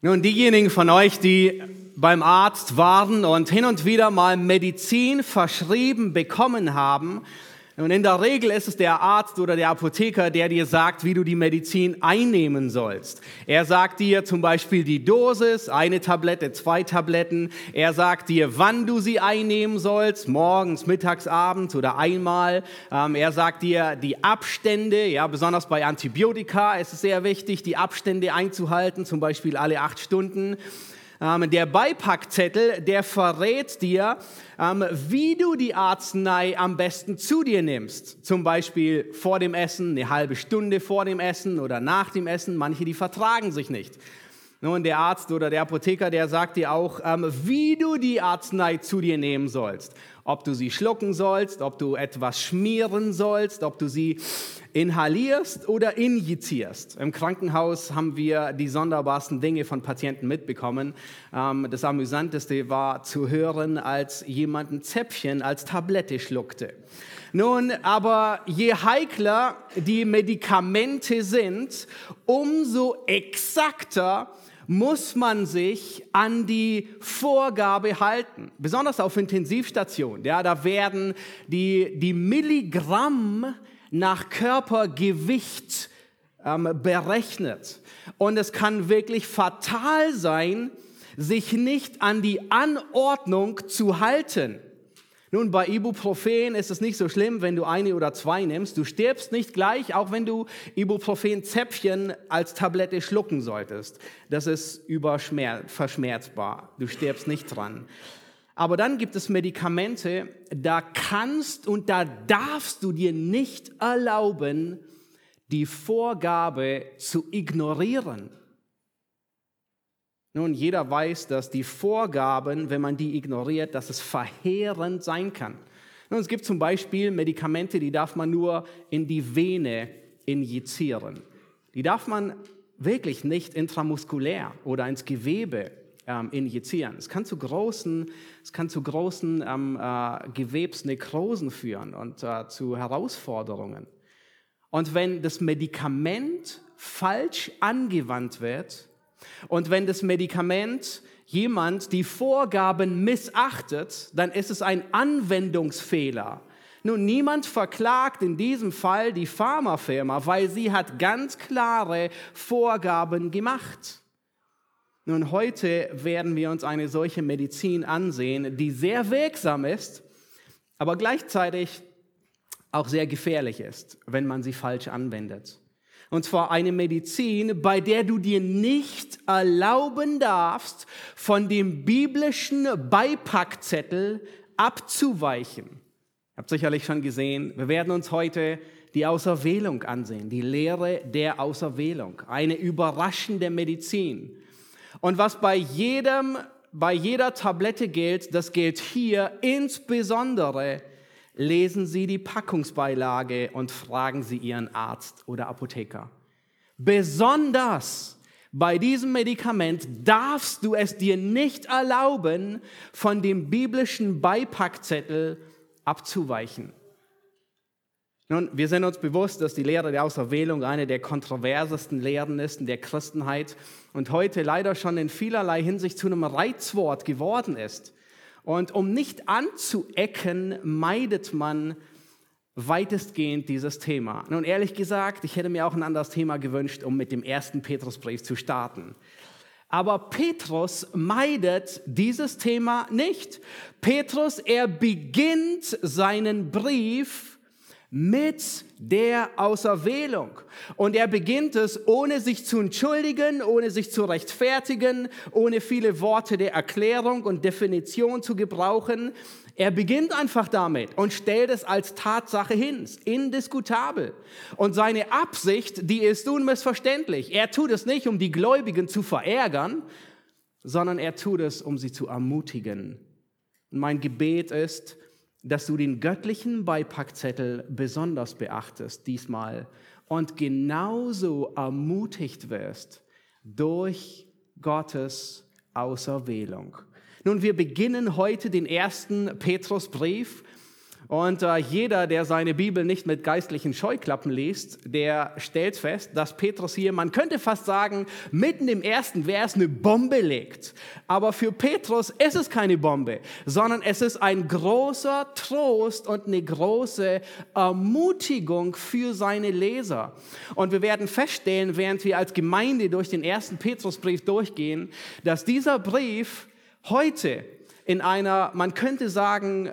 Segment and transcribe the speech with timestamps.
[0.00, 1.60] Nun, diejenigen von euch, die
[1.96, 7.22] beim Arzt waren und hin und wieder mal Medizin verschrieben bekommen haben,
[7.78, 11.14] und in der Regel ist es der Arzt oder der Apotheker, der dir sagt, wie
[11.14, 13.20] du die Medizin einnehmen sollst.
[13.46, 17.52] Er sagt dir zum Beispiel die Dosis, eine Tablette, zwei Tabletten.
[17.72, 22.64] Er sagt dir, wann du sie einnehmen sollst, morgens, mittags, abends oder einmal.
[22.90, 27.76] Ähm, er sagt dir die Abstände, ja, besonders bei Antibiotika ist es sehr wichtig, die
[27.76, 30.56] Abstände einzuhalten, zum Beispiel alle acht Stunden.
[31.20, 34.18] Ähm, der Beipackzettel, der verrät dir,
[34.58, 38.24] ähm, wie du die Arznei am besten zu dir nimmst.
[38.24, 42.56] Zum Beispiel vor dem Essen, eine halbe Stunde vor dem Essen oder nach dem Essen.
[42.56, 43.98] Manche, die vertragen sich nicht.
[44.60, 48.76] Nun, der Arzt oder der Apotheker, der sagt dir auch, ähm, wie du die Arznei
[48.76, 49.94] zu dir nehmen sollst.
[50.28, 54.20] Ob du sie schlucken sollst, ob du etwas schmieren sollst, ob du sie
[54.74, 56.98] inhalierst oder injizierst.
[57.00, 60.92] Im Krankenhaus haben wir die sonderbarsten Dinge von Patienten mitbekommen.
[61.32, 66.74] Ähm, das Amüsanteste war zu hören, als jemand ein Zäpfchen als Tablette schluckte.
[67.32, 71.86] Nun, aber je heikler die Medikamente sind,
[72.26, 74.30] umso exakter
[74.68, 78.52] muss man sich an die Vorgabe halten.
[78.58, 80.24] Besonders auf Intensivstationen.
[80.24, 81.14] Ja, da werden
[81.46, 83.54] die, die Milligramm
[83.90, 85.88] nach Körpergewicht
[86.44, 87.80] ähm, berechnet.
[88.18, 90.70] Und es kann wirklich fatal sein,
[91.16, 94.60] sich nicht an die Anordnung zu halten.
[95.30, 98.78] Nun, bei Ibuprofen ist es nicht so schlimm, wenn du eine oder zwei nimmst.
[98.78, 103.98] Du stirbst nicht gleich, auch wenn du Ibuprofen-Zäpfchen als Tablette schlucken solltest.
[104.30, 104.82] Das ist
[105.66, 106.72] verschmerzbar.
[106.78, 107.86] Du stirbst nicht dran.
[108.54, 114.80] Aber dann gibt es Medikamente, da kannst und da darfst du dir nicht erlauben,
[115.52, 118.30] die Vorgabe zu ignorieren.
[120.38, 125.58] Nun, jeder weiß, dass die Vorgaben, wenn man die ignoriert, dass es verheerend sein kann.
[126.10, 129.88] Nun, es gibt zum Beispiel Medikamente, die darf man nur in die Vene
[130.26, 131.24] injizieren.
[131.74, 132.34] Die darf man
[132.76, 135.72] wirklich nicht intramuskulär oder ins Gewebe
[136.06, 136.94] ähm, injizieren.
[136.96, 138.08] Es kann zu großen,
[138.40, 143.88] es kann zu großen ähm, äh, Gewebsnekrosen führen und äh, zu Herausforderungen.
[144.70, 148.88] Und wenn das Medikament falsch angewandt wird,
[149.48, 156.40] und wenn das Medikament jemand die Vorgaben missachtet, dann ist es ein Anwendungsfehler.
[156.82, 164.00] Nun, niemand verklagt in diesem Fall die Pharmafirma, weil sie hat ganz klare Vorgaben gemacht.
[165.04, 170.02] Nun, heute werden wir uns eine solche Medizin ansehen, die sehr wirksam ist,
[170.78, 171.82] aber gleichzeitig
[172.72, 175.58] auch sehr gefährlich ist, wenn man sie falsch anwendet.
[176.10, 184.26] Und zwar eine Medizin, bei der du dir nicht erlauben darfst, von dem biblischen Beipackzettel
[184.56, 185.66] abzuweichen.
[185.66, 188.58] Ihr habt sicherlich schon gesehen, wir werden uns heute
[188.94, 194.36] die Auserwählung ansehen, die Lehre der Auserwählung, eine überraschende Medizin.
[195.00, 196.38] Und was bei jedem,
[196.72, 200.82] bei jeder Tablette gilt, das gilt hier insbesondere
[201.38, 206.10] lesen Sie die Packungsbeilage und fragen Sie Ihren Arzt oder Apotheker.
[206.76, 208.18] Besonders
[208.52, 212.60] bei diesem Medikament darfst du es dir nicht erlauben,
[212.92, 215.38] von dem biblischen Beipackzettel
[215.84, 216.72] abzuweichen.
[218.30, 222.60] Nun, wir sind uns bewusst, dass die Lehre der Auserwählung eine der kontroversesten Lehren ist
[222.60, 223.56] in der Christenheit
[223.92, 227.94] und heute leider schon in vielerlei Hinsicht zu einem Reizwort geworden ist.
[228.48, 231.76] Und um nicht anzuecken, meidet man
[232.54, 234.24] weitestgehend dieses Thema.
[234.30, 237.60] Nun, ehrlich gesagt, ich hätte mir auch ein anderes Thema gewünscht, um mit dem ersten
[237.60, 238.94] Petrusbrief zu starten.
[239.68, 243.42] Aber Petrus meidet dieses Thema nicht.
[243.82, 247.37] Petrus, er beginnt seinen Brief
[247.90, 250.30] mit der Auserwählung.
[250.76, 256.36] Und er beginnt es, ohne sich zu entschuldigen, ohne sich zu rechtfertigen, ohne viele Worte
[256.36, 259.12] der Erklärung und Definition zu gebrauchen.
[259.56, 264.12] Er beginnt einfach damit und stellt es als Tatsache hin, indiskutabel.
[264.56, 267.34] Und seine Absicht, die ist unmissverständlich.
[267.34, 269.82] Er tut es nicht, um die Gläubigen zu verärgern,
[270.62, 272.98] sondern er tut es, um sie zu ermutigen.
[273.70, 274.96] Und mein Gebet ist,
[275.48, 279.66] dass du den göttlichen Beipackzettel besonders beachtest diesmal
[280.06, 283.02] und genauso ermutigt wirst
[283.44, 284.26] durch
[284.60, 286.76] Gottes Auserwählung.
[287.24, 290.42] Nun, wir beginnen heute den ersten Petrusbrief
[291.08, 296.36] Und äh, jeder, der seine Bibel nicht mit geistlichen Scheuklappen liest, der stellt fest, dass
[296.36, 300.74] Petrus hier, man könnte fast sagen, mitten im ersten Vers eine Bombe legt.
[301.06, 306.42] Aber für Petrus ist es keine Bombe, sondern es ist ein großer Trost und eine
[306.42, 307.22] große
[307.54, 310.12] Ermutigung für seine Leser.
[310.56, 314.90] Und wir werden feststellen, während wir als Gemeinde durch den ersten Petrusbrief durchgehen,
[315.24, 316.48] dass dieser Brief
[316.84, 317.44] heute
[317.86, 319.72] in einer, man könnte sagen,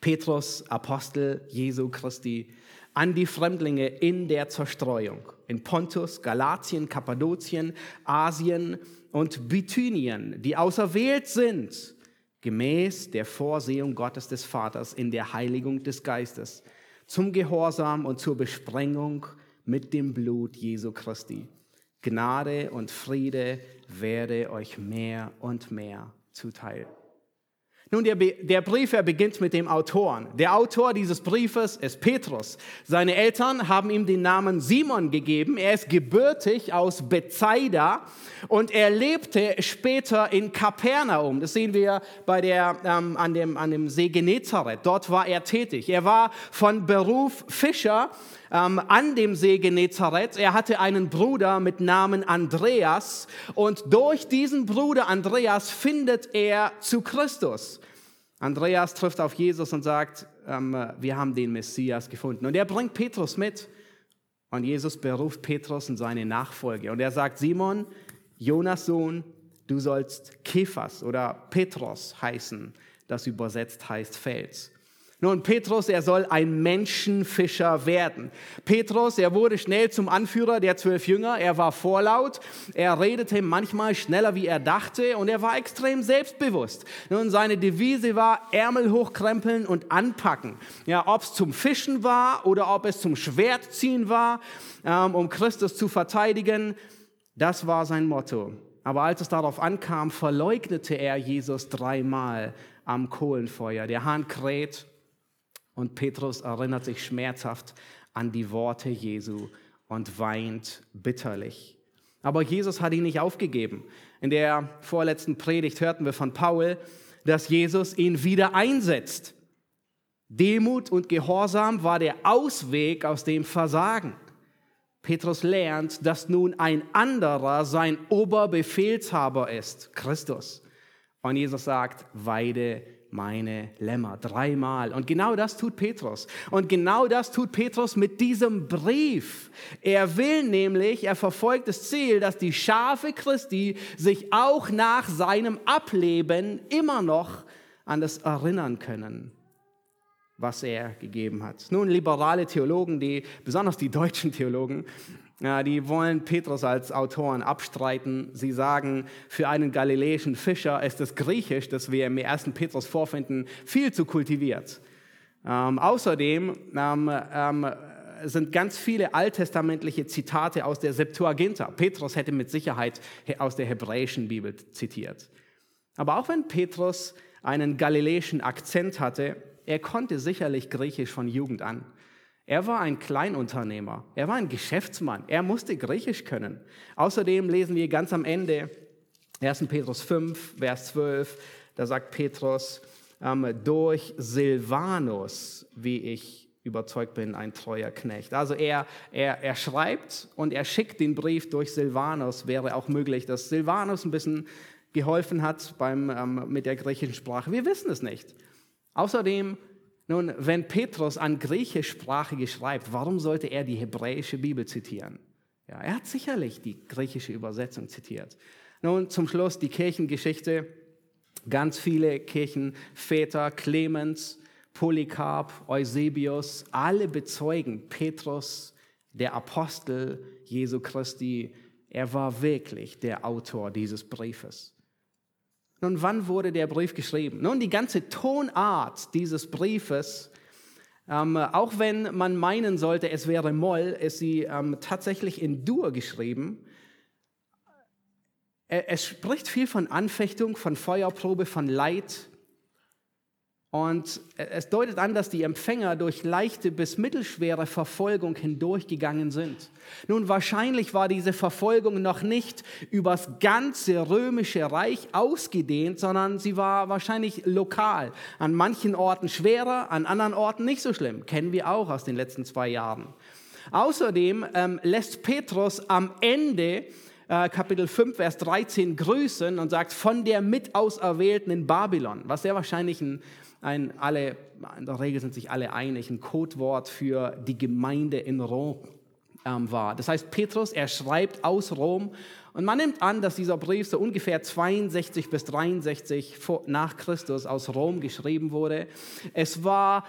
[0.00, 2.50] Petrus, Apostel Jesu Christi,
[2.94, 5.20] an die Fremdlinge in der Zerstreuung
[5.50, 7.74] in Pontus, Galatien, Kappadokien,
[8.04, 8.78] Asien
[9.10, 11.96] und Bithynien, die auserwählt sind,
[12.40, 16.62] gemäß der Vorsehung Gottes des Vaters in der Heiligung des Geistes,
[17.06, 19.26] zum Gehorsam und zur Besprengung
[19.64, 21.48] mit dem Blut Jesu Christi.
[22.00, 23.58] Gnade und Friede
[23.88, 26.86] werde euch mehr und mehr zuteil.
[27.92, 30.28] Nun, der, der Brief, er beginnt mit dem Autoren.
[30.34, 32.56] Der Autor dieses Briefes ist Petrus.
[32.84, 35.56] Seine Eltern haben ihm den Namen Simon gegeben.
[35.56, 38.02] Er ist gebürtig aus Bethsaida
[38.46, 41.40] und er lebte später in Kapernaum.
[41.40, 44.78] Das sehen wir bei der, ähm, an, dem, an dem See Genezareth.
[44.84, 45.88] Dort war er tätig.
[45.88, 48.12] Er war von Beruf Fischer
[48.52, 50.36] ähm, an dem See Genezareth.
[50.36, 57.00] Er hatte einen Bruder mit Namen Andreas und durch diesen Bruder Andreas findet er zu
[57.00, 57.79] Christus.
[58.40, 62.46] Andreas trifft auf Jesus und sagt, ähm, wir haben den Messias gefunden.
[62.46, 63.68] Und er bringt Petrus mit.
[64.50, 66.90] Und Jesus beruft Petrus in seine Nachfolge.
[66.90, 67.86] Und er sagt, Simon,
[68.38, 69.22] Jonas Sohn,
[69.66, 72.74] du sollst Kephas oder Petros heißen.
[73.06, 74.72] Das übersetzt heißt Fels.
[75.22, 78.30] Nun, Petrus, er soll ein Menschenfischer werden.
[78.64, 81.38] Petrus, er wurde schnell zum Anführer der zwölf Jünger.
[81.38, 82.40] Er war vorlaut.
[82.72, 85.18] Er redete manchmal schneller, wie er dachte.
[85.18, 86.86] Und er war extrem selbstbewusst.
[87.10, 90.56] Nun, seine Devise war Ärmel hochkrempeln und anpacken.
[90.86, 94.40] Ja, ob es zum Fischen war oder ob es zum Schwertziehen war,
[94.86, 96.76] ähm, um Christus zu verteidigen.
[97.36, 98.54] Das war sein Motto.
[98.84, 102.54] Aber als es darauf ankam, verleugnete er Jesus dreimal
[102.86, 103.86] am Kohlenfeuer.
[103.86, 104.86] Der Hahn kräht
[105.80, 107.74] und Petrus erinnert sich schmerzhaft
[108.12, 109.48] an die Worte Jesu
[109.88, 111.78] und weint bitterlich.
[112.22, 113.84] Aber Jesus hat ihn nicht aufgegeben.
[114.20, 116.76] In der vorletzten Predigt hörten wir von Paul,
[117.24, 119.34] dass Jesus ihn wieder einsetzt.
[120.28, 124.14] Demut und Gehorsam war der Ausweg aus dem Versagen.
[125.02, 130.62] Petrus lernt, dass nun ein anderer sein Oberbefehlshaber ist, Christus.
[131.22, 134.16] Und Jesus sagt, weide meine Lämmer.
[134.16, 134.92] Dreimal.
[134.92, 136.26] Und genau das tut Petrus.
[136.50, 139.50] Und genau das tut Petrus mit diesem Brief.
[139.80, 145.58] Er will nämlich, er verfolgt das Ziel, dass die Schafe Christi sich auch nach seinem
[145.64, 147.44] Ableben immer noch
[147.84, 149.32] an das erinnern können,
[150.36, 151.66] was er gegeben hat.
[151.70, 154.84] Nun, liberale Theologen, die, besonders die deutschen Theologen,
[155.40, 158.28] ja, die wollen Petrus als Autoren abstreiten.
[158.34, 163.46] Sie sagen, für einen galiläischen Fischer ist das Griechisch, das wir im ersten Petrus vorfinden,
[163.64, 164.82] viel zu kultiviert.
[165.46, 167.66] Ähm, außerdem ähm, ähm,
[168.22, 171.70] sind ganz viele alttestamentliche Zitate aus der Septuaginta.
[171.70, 173.00] Petrus hätte mit Sicherheit
[173.38, 175.30] aus der hebräischen Bibel zitiert.
[175.96, 181.86] Aber auch wenn Petrus einen galiläischen Akzent hatte, er konnte sicherlich Griechisch von Jugend an.
[182.50, 186.60] Er war ein Kleinunternehmer, er war ein Geschäftsmann, er musste Griechisch können.
[186.96, 188.68] Außerdem lesen wir ganz am Ende
[189.40, 189.68] 1.
[189.68, 191.40] Petrus 5, Vers 12,
[191.76, 192.82] da sagt Petrus,
[193.20, 198.34] ähm, durch Silvanus, wie ich überzeugt bin, ein treuer Knecht.
[198.34, 202.48] Also er, er, er schreibt und er schickt den Brief durch Silvanus.
[202.48, 204.48] Wäre auch möglich, dass Silvanus ein bisschen
[204.92, 207.52] geholfen hat beim, ähm, mit der griechischen Sprache.
[207.52, 208.34] Wir wissen es nicht.
[208.94, 209.56] Außerdem
[210.10, 215.20] nun, wenn Petrus an Griechischsprachige schreibt, warum sollte er die hebräische Bibel zitieren?
[215.68, 218.36] Ja, er hat sicherlich die griechische Übersetzung zitiert.
[218.82, 220.66] Nun, zum Schluss die Kirchengeschichte.
[221.48, 224.40] Ganz viele Kirchenväter, Clemens,
[224.74, 228.74] Polycarp, Eusebius, alle bezeugen Petrus,
[229.12, 231.54] der Apostel Jesu Christi,
[231.88, 234.74] er war wirklich der Autor dieses Briefes.
[235.80, 237.40] Nun, wann wurde der Brief geschrieben?
[237.40, 240.30] Nun, die ganze Tonart dieses Briefes,
[241.08, 245.92] ähm, auch wenn man meinen sollte, es wäre Moll, ist sie ähm, tatsächlich in Dur
[245.92, 246.66] geschrieben.
[248.68, 252.29] es spricht viel von Anfechtung, von Feuerprobe, von Leid.
[253.72, 259.70] Und es deutet an, dass die Empfänger durch leichte bis mittelschwere Verfolgung hindurchgegangen sind.
[260.08, 266.88] Nun, wahrscheinlich war diese Verfolgung noch nicht übers ganze römische Reich ausgedehnt, sondern sie war
[266.88, 268.10] wahrscheinlich lokal.
[268.40, 271.24] An manchen Orten schwerer, an anderen Orten nicht so schlimm.
[271.24, 273.06] Kennen wir auch aus den letzten zwei Jahren.
[273.70, 276.86] Außerdem ähm, lässt Petrus am Ende
[277.28, 282.56] äh, Kapitel 5, Vers 13 grüßen und sagt, von der Mitauserwählten in Babylon, was sehr
[282.56, 283.22] wahrscheinlich ein
[283.60, 284.36] ein, alle,
[284.78, 288.78] in der Regel sind sich alle einig, ein Codewort für die Gemeinde in Rom
[289.44, 289.94] ähm, war.
[289.94, 292.12] Das heißt, Petrus, er schreibt aus Rom
[292.52, 296.36] und man nimmt an, dass dieser Brief so ungefähr 62 bis 63
[296.66, 298.88] nach Christus aus Rom geschrieben wurde.
[299.34, 300.04] Es war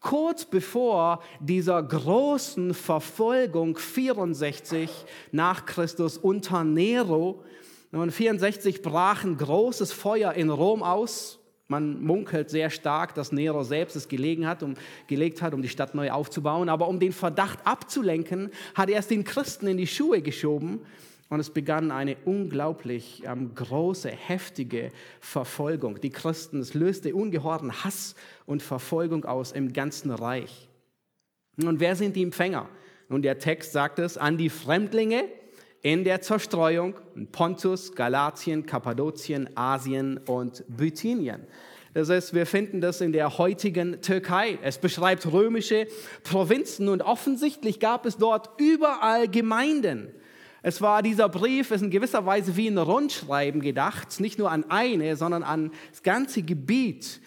[0.00, 4.90] kurz bevor dieser großen Verfolgung 64
[5.32, 7.42] nach Christus unter Nero.
[7.92, 13.62] Und 64 brach ein großes Feuer in Rom aus man munkelt sehr stark, dass Nero
[13.62, 14.74] selbst es gelegen hat, um,
[15.06, 16.68] gelegt hat, um die Stadt neu aufzubauen.
[16.68, 20.80] Aber um den Verdacht abzulenken, hat er es den Christen in die Schuhe geschoben.
[21.30, 26.00] Und es begann eine unglaublich ähm, große, heftige Verfolgung.
[26.00, 30.68] Die Christen, es löste ungeheuren Hass und Verfolgung aus im ganzen Reich.
[31.56, 32.68] Und wer sind die Empfänger?
[33.08, 35.24] Und der Text sagt es, an die Fremdlinge,
[35.84, 41.46] in der Zerstreuung in Pontus, Galatien, Kappadokien, Asien und Bithynien.
[41.92, 44.58] Das heißt, wir finden das in der heutigen Türkei.
[44.62, 45.86] Es beschreibt römische
[46.24, 50.08] Provinzen und offensichtlich gab es dort überall Gemeinden.
[50.62, 54.64] Es war dieser Brief, ist in gewisser Weise wie ein Rundschreiben gedacht, nicht nur an
[54.70, 57.20] eine, sondern an das ganze Gebiet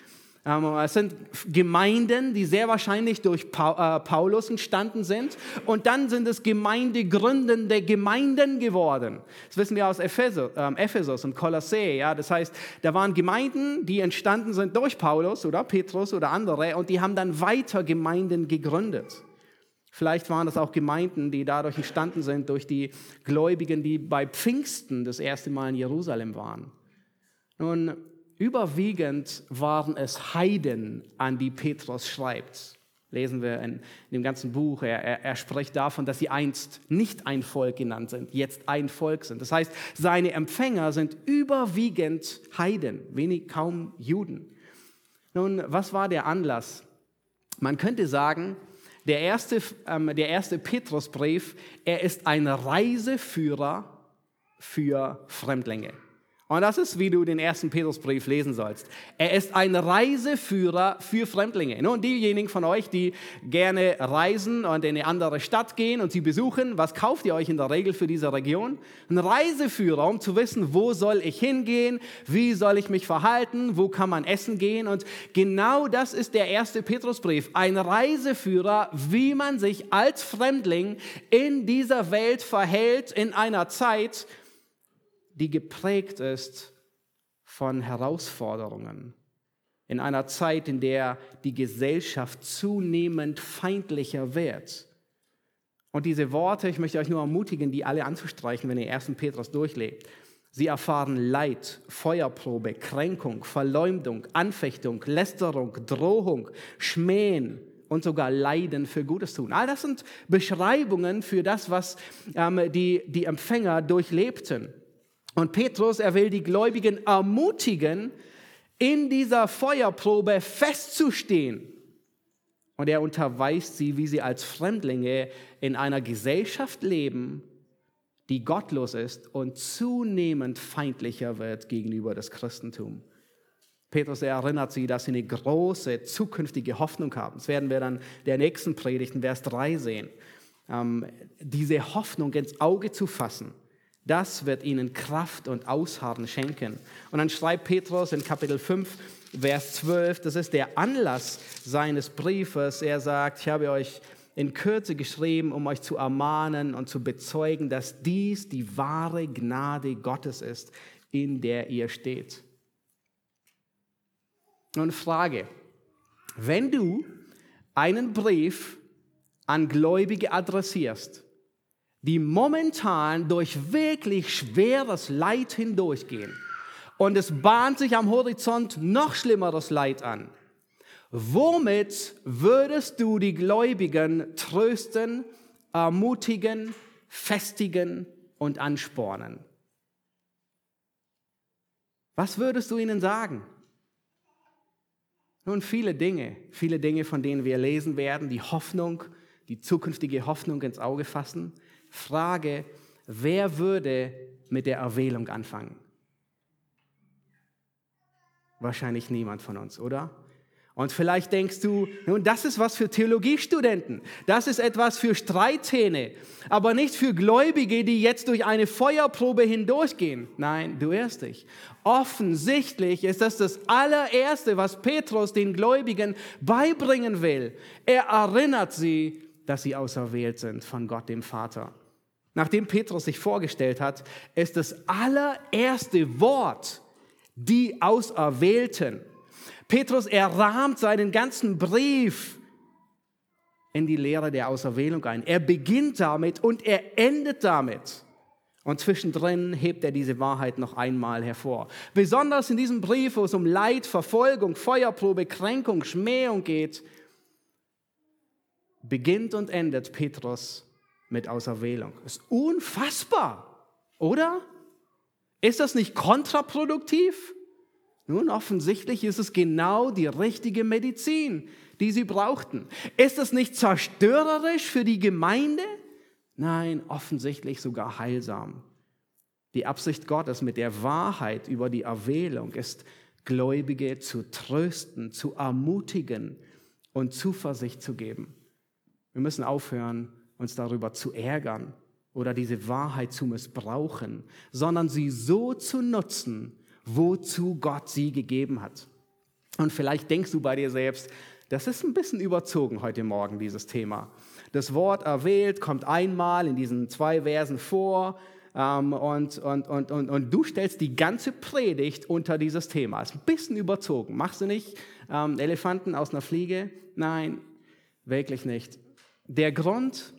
[0.48, 1.14] es sind
[1.52, 5.38] Gemeinden, die sehr wahrscheinlich durch äh, Paulus entstanden sind.
[5.66, 9.20] Und dann sind es gemeindegründende Gemeinden geworden.
[9.50, 11.96] Das wissen wir aus ähm, Ephesus und Kolossä.
[11.96, 12.16] Ja?
[12.16, 16.78] Das heißt, da waren Gemeinden, die entstanden sind durch Paulus oder Petrus oder andere.
[16.78, 19.22] Und die haben dann weiter Gemeinden gegründet.
[19.92, 22.92] Vielleicht waren das auch Gemeinden, die dadurch entstanden sind durch die
[23.26, 26.72] Gläubigen, die bei Pfingsten das erste Mal in Jerusalem waren.
[27.58, 27.98] Nun,
[28.38, 32.78] Überwiegend waren es Heiden, an die Petrus schreibt.
[33.10, 33.80] Lesen wir in,
[34.12, 34.84] dem ganzen Buch.
[34.84, 38.90] Er, er, er, spricht davon, dass sie einst nicht ein Volk genannt sind, jetzt ein
[38.90, 39.42] Volk sind.
[39.42, 44.54] Das heißt, seine Empfänger sind überwiegend Heiden, wenig kaum Juden.
[45.34, 46.84] Nun, was war der Anlass?
[47.60, 48.58] Man könnte sagen,
[49.06, 54.02] der erste, ähm, der erste Petrusbrief, er ist ein Reiseführer
[54.60, 55.94] für Fremdlinge.
[56.50, 58.88] Und das ist, wie du den ersten Petrusbrief lesen sollst.
[59.18, 61.82] Er ist ein Reiseführer für Fremdlinge.
[61.82, 63.12] Nun, diejenigen von euch, die
[63.44, 67.50] gerne reisen und in eine andere Stadt gehen und sie besuchen, was kauft ihr euch
[67.50, 68.78] in der Regel für diese Region?
[69.10, 73.90] Ein Reiseführer, um zu wissen, wo soll ich hingehen, wie soll ich mich verhalten, wo
[73.90, 74.88] kann man essen gehen.
[74.88, 77.50] Und genau das ist der erste Petrusbrief.
[77.52, 80.96] Ein Reiseführer, wie man sich als Fremdling
[81.30, 84.28] in dieser Welt verhält in einer Zeit,
[85.40, 86.74] die geprägt ist
[87.44, 89.14] von Herausforderungen.
[89.88, 94.88] In einer Zeit, in der die Gesellschaft zunehmend feindlicher wird.
[95.92, 99.12] Und diese Worte, ich möchte euch nur ermutigen, die alle anzustreichen, wenn ihr 1.
[99.16, 100.08] Petrus durchlebt.
[100.52, 109.34] Sie erfahren Leid, Feuerprobe, Kränkung, Verleumdung, Anfechtung, Lästerung, Drohung, Schmähen und sogar Leiden für Gutes
[109.34, 109.54] tun.
[109.54, 111.96] All das sind Beschreibungen für das, was
[112.36, 114.74] ähm, die, die Empfänger durchlebten.
[115.38, 118.12] Und Petrus, er will die Gläubigen ermutigen,
[118.80, 121.62] in dieser Feuerprobe festzustehen.
[122.76, 125.30] Und er unterweist sie, wie sie als Fremdlinge
[125.62, 127.44] in einer Gesellschaft leben,
[128.30, 133.04] die gottlos ist und zunehmend feindlicher wird gegenüber das Christentum.
[133.92, 137.36] Petrus erinnert sie, dass sie eine große zukünftige Hoffnung haben.
[137.36, 140.10] Das werden wir dann der nächsten Predigt in Vers 3 sehen.
[140.68, 141.06] Ähm,
[141.40, 143.54] diese Hoffnung ins Auge zu fassen
[144.08, 146.80] das wird ihnen Kraft und Ausharren schenken.
[147.12, 148.90] Und dann schreibt Petrus in Kapitel 5,
[149.40, 152.82] Vers 12, das ist der Anlass seines Briefes.
[152.82, 154.02] Er sagt, ich habe euch
[154.36, 159.96] in Kürze geschrieben, um euch zu ermahnen und zu bezeugen, dass dies die wahre Gnade
[159.96, 160.72] Gottes ist,
[161.12, 162.44] in der ihr steht.
[164.76, 165.48] Nun Frage,
[166.36, 167.04] wenn du
[167.74, 168.78] einen Brief
[169.48, 171.24] an Gläubige adressierst,
[172.08, 176.34] die momentan durch wirklich schweres Leid hindurchgehen.
[176.98, 180.30] Und es bahnt sich am Horizont noch schlimmeres Leid an.
[181.12, 185.26] Womit würdest du die Gläubigen trösten,
[185.74, 186.74] ermutigen,
[187.10, 189.40] festigen und anspornen?
[192.16, 193.44] Was würdest du ihnen sagen?
[195.44, 199.04] Nun, viele Dinge, viele Dinge, von denen wir lesen werden, die Hoffnung,
[199.50, 201.54] die zukünftige Hoffnung ins Auge fassen.
[201.90, 202.66] Frage,
[203.06, 204.14] wer würde
[204.50, 205.76] mit der Erwählung anfangen?
[208.60, 210.10] Wahrscheinlich niemand von uns, oder?
[210.78, 214.04] Und vielleicht denkst du, nun, das ist was für Theologiestudenten.
[214.28, 216.12] Das ist etwas für Streithähne,
[216.50, 220.28] aber nicht für Gläubige, die jetzt durch eine Feuerprobe hindurchgehen.
[220.38, 221.48] Nein, du irrst dich.
[221.84, 227.58] Offensichtlich ist das das allererste, was Petrus den Gläubigen beibringen will.
[227.88, 231.74] Er erinnert sie, dass sie auserwählt sind von Gott dem Vater.
[232.34, 234.04] Nachdem Petrus sich vorgestellt hat,
[234.36, 236.82] ist das allererste Wort
[237.36, 239.02] die Auserwählten.
[239.68, 242.38] Petrus, er rahmt seinen ganzen Brief
[243.74, 245.26] in die Lehre der Auserwählung ein.
[245.26, 248.04] Er beginnt damit und er endet damit.
[248.64, 251.70] Und zwischendrin hebt er diese Wahrheit noch einmal hervor.
[251.94, 256.84] Besonders in diesem Brief, wo es um Leid, Verfolgung, Feuerprobe, Kränkung, Schmähung geht,
[258.90, 260.66] beginnt und endet Petrus
[261.10, 261.94] mit Auserwählung.
[262.06, 263.66] Ist unfassbar,
[263.98, 264.42] oder?
[265.42, 267.34] Ist das nicht kontraproduktiv?
[268.08, 272.68] Nun, offensichtlich ist es genau die richtige Medizin, die sie brauchten.
[272.96, 275.64] Ist es nicht zerstörerisch für die Gemeinde?
[276.36, 278.64] Nein, offensichtlich sogar heilsam.
[279.54, 282.86] Die Absicht Gottes mit der Wahrheit über die Erwählung ist,
[283.26, 286.38] Gläubige zu trösten, zu ermutigen
[286.94, 288.34] und Zuversicht zu geben.
[289.18, 291.74] Wir müssen aufhören, uns darüber zu ärgern
[292.14, 296.56] oder diese Wahrheit zu missbrauchen, sondern sie so zu nutzen,
[296.86, 298.88] wozu Gott sie gegeben hat.
[299.58, 301.10] Und vielleicht denkst du bei dir selbst,
[301.50, 304.12] das ist ein bisschen überzogen heute Morgen, dieses Thema.
[304.52, 308.20] Das Wort erwählt kommt einmal in diesen zwei Versen vor
[308.54, 313.02] ähm, und, und, und, und, und du stellst die ganze Predigt unter dieses Thema.
[313.02, 314.16] Ist ein bisschen überzogen.
[314.16, 314.78] Machst du nicht
[315.10, 316.70] ähm, Elefanten aus einer Fliege?
[316.96, 317.42] Nein,
[318.06, 318.78] wirklich nicht.
[319.28, 320.14] Der Grund,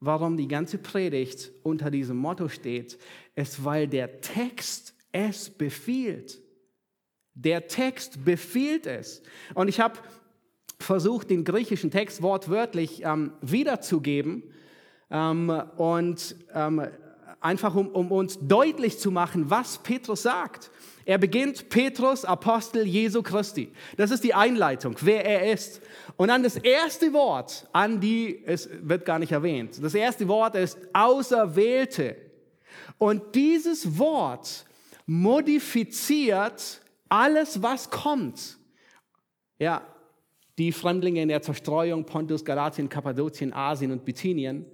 [0.00, 2.98] warum die ganze Predigt unter diesem Motto steht,
[3.34, 6.40] ist, weil der Text es befiehlt.
[7.34, 9.22] Der Text befiehlt es.
[9.54, 9.98] Und ich habe
[10.80, 14.42] versucht, den griechischen Text wortwörtlich ähm, wiederzugeben
[15.10, 16.88] ähm, und ähm,
[17.40, 20.70] einfach um, um uns deutlich zu machen, was Petrus sagt.
[21.04, 23.72] Er beginnt Petrus, Apostel Jesu Christi.
[23.96, 25.80] Das ist die Einleitung, wer er ist.
[26.16, 30.54] Und dann das erste Wort, an die, es wird gar nicht erwähnt, das erste Wort
[30.54, 32.16] ist Auserwählte.
[32.98, 34.66] Und dieses Wort
[35.06, 38.58] modifiziert alles, was kommt.
[39.58, 39.82] Ja,
[40.58, 44.66] die Fremdlinge in der Zerstreuung, Pontus, Galatien, Kappadokien, Asien und Bithynien.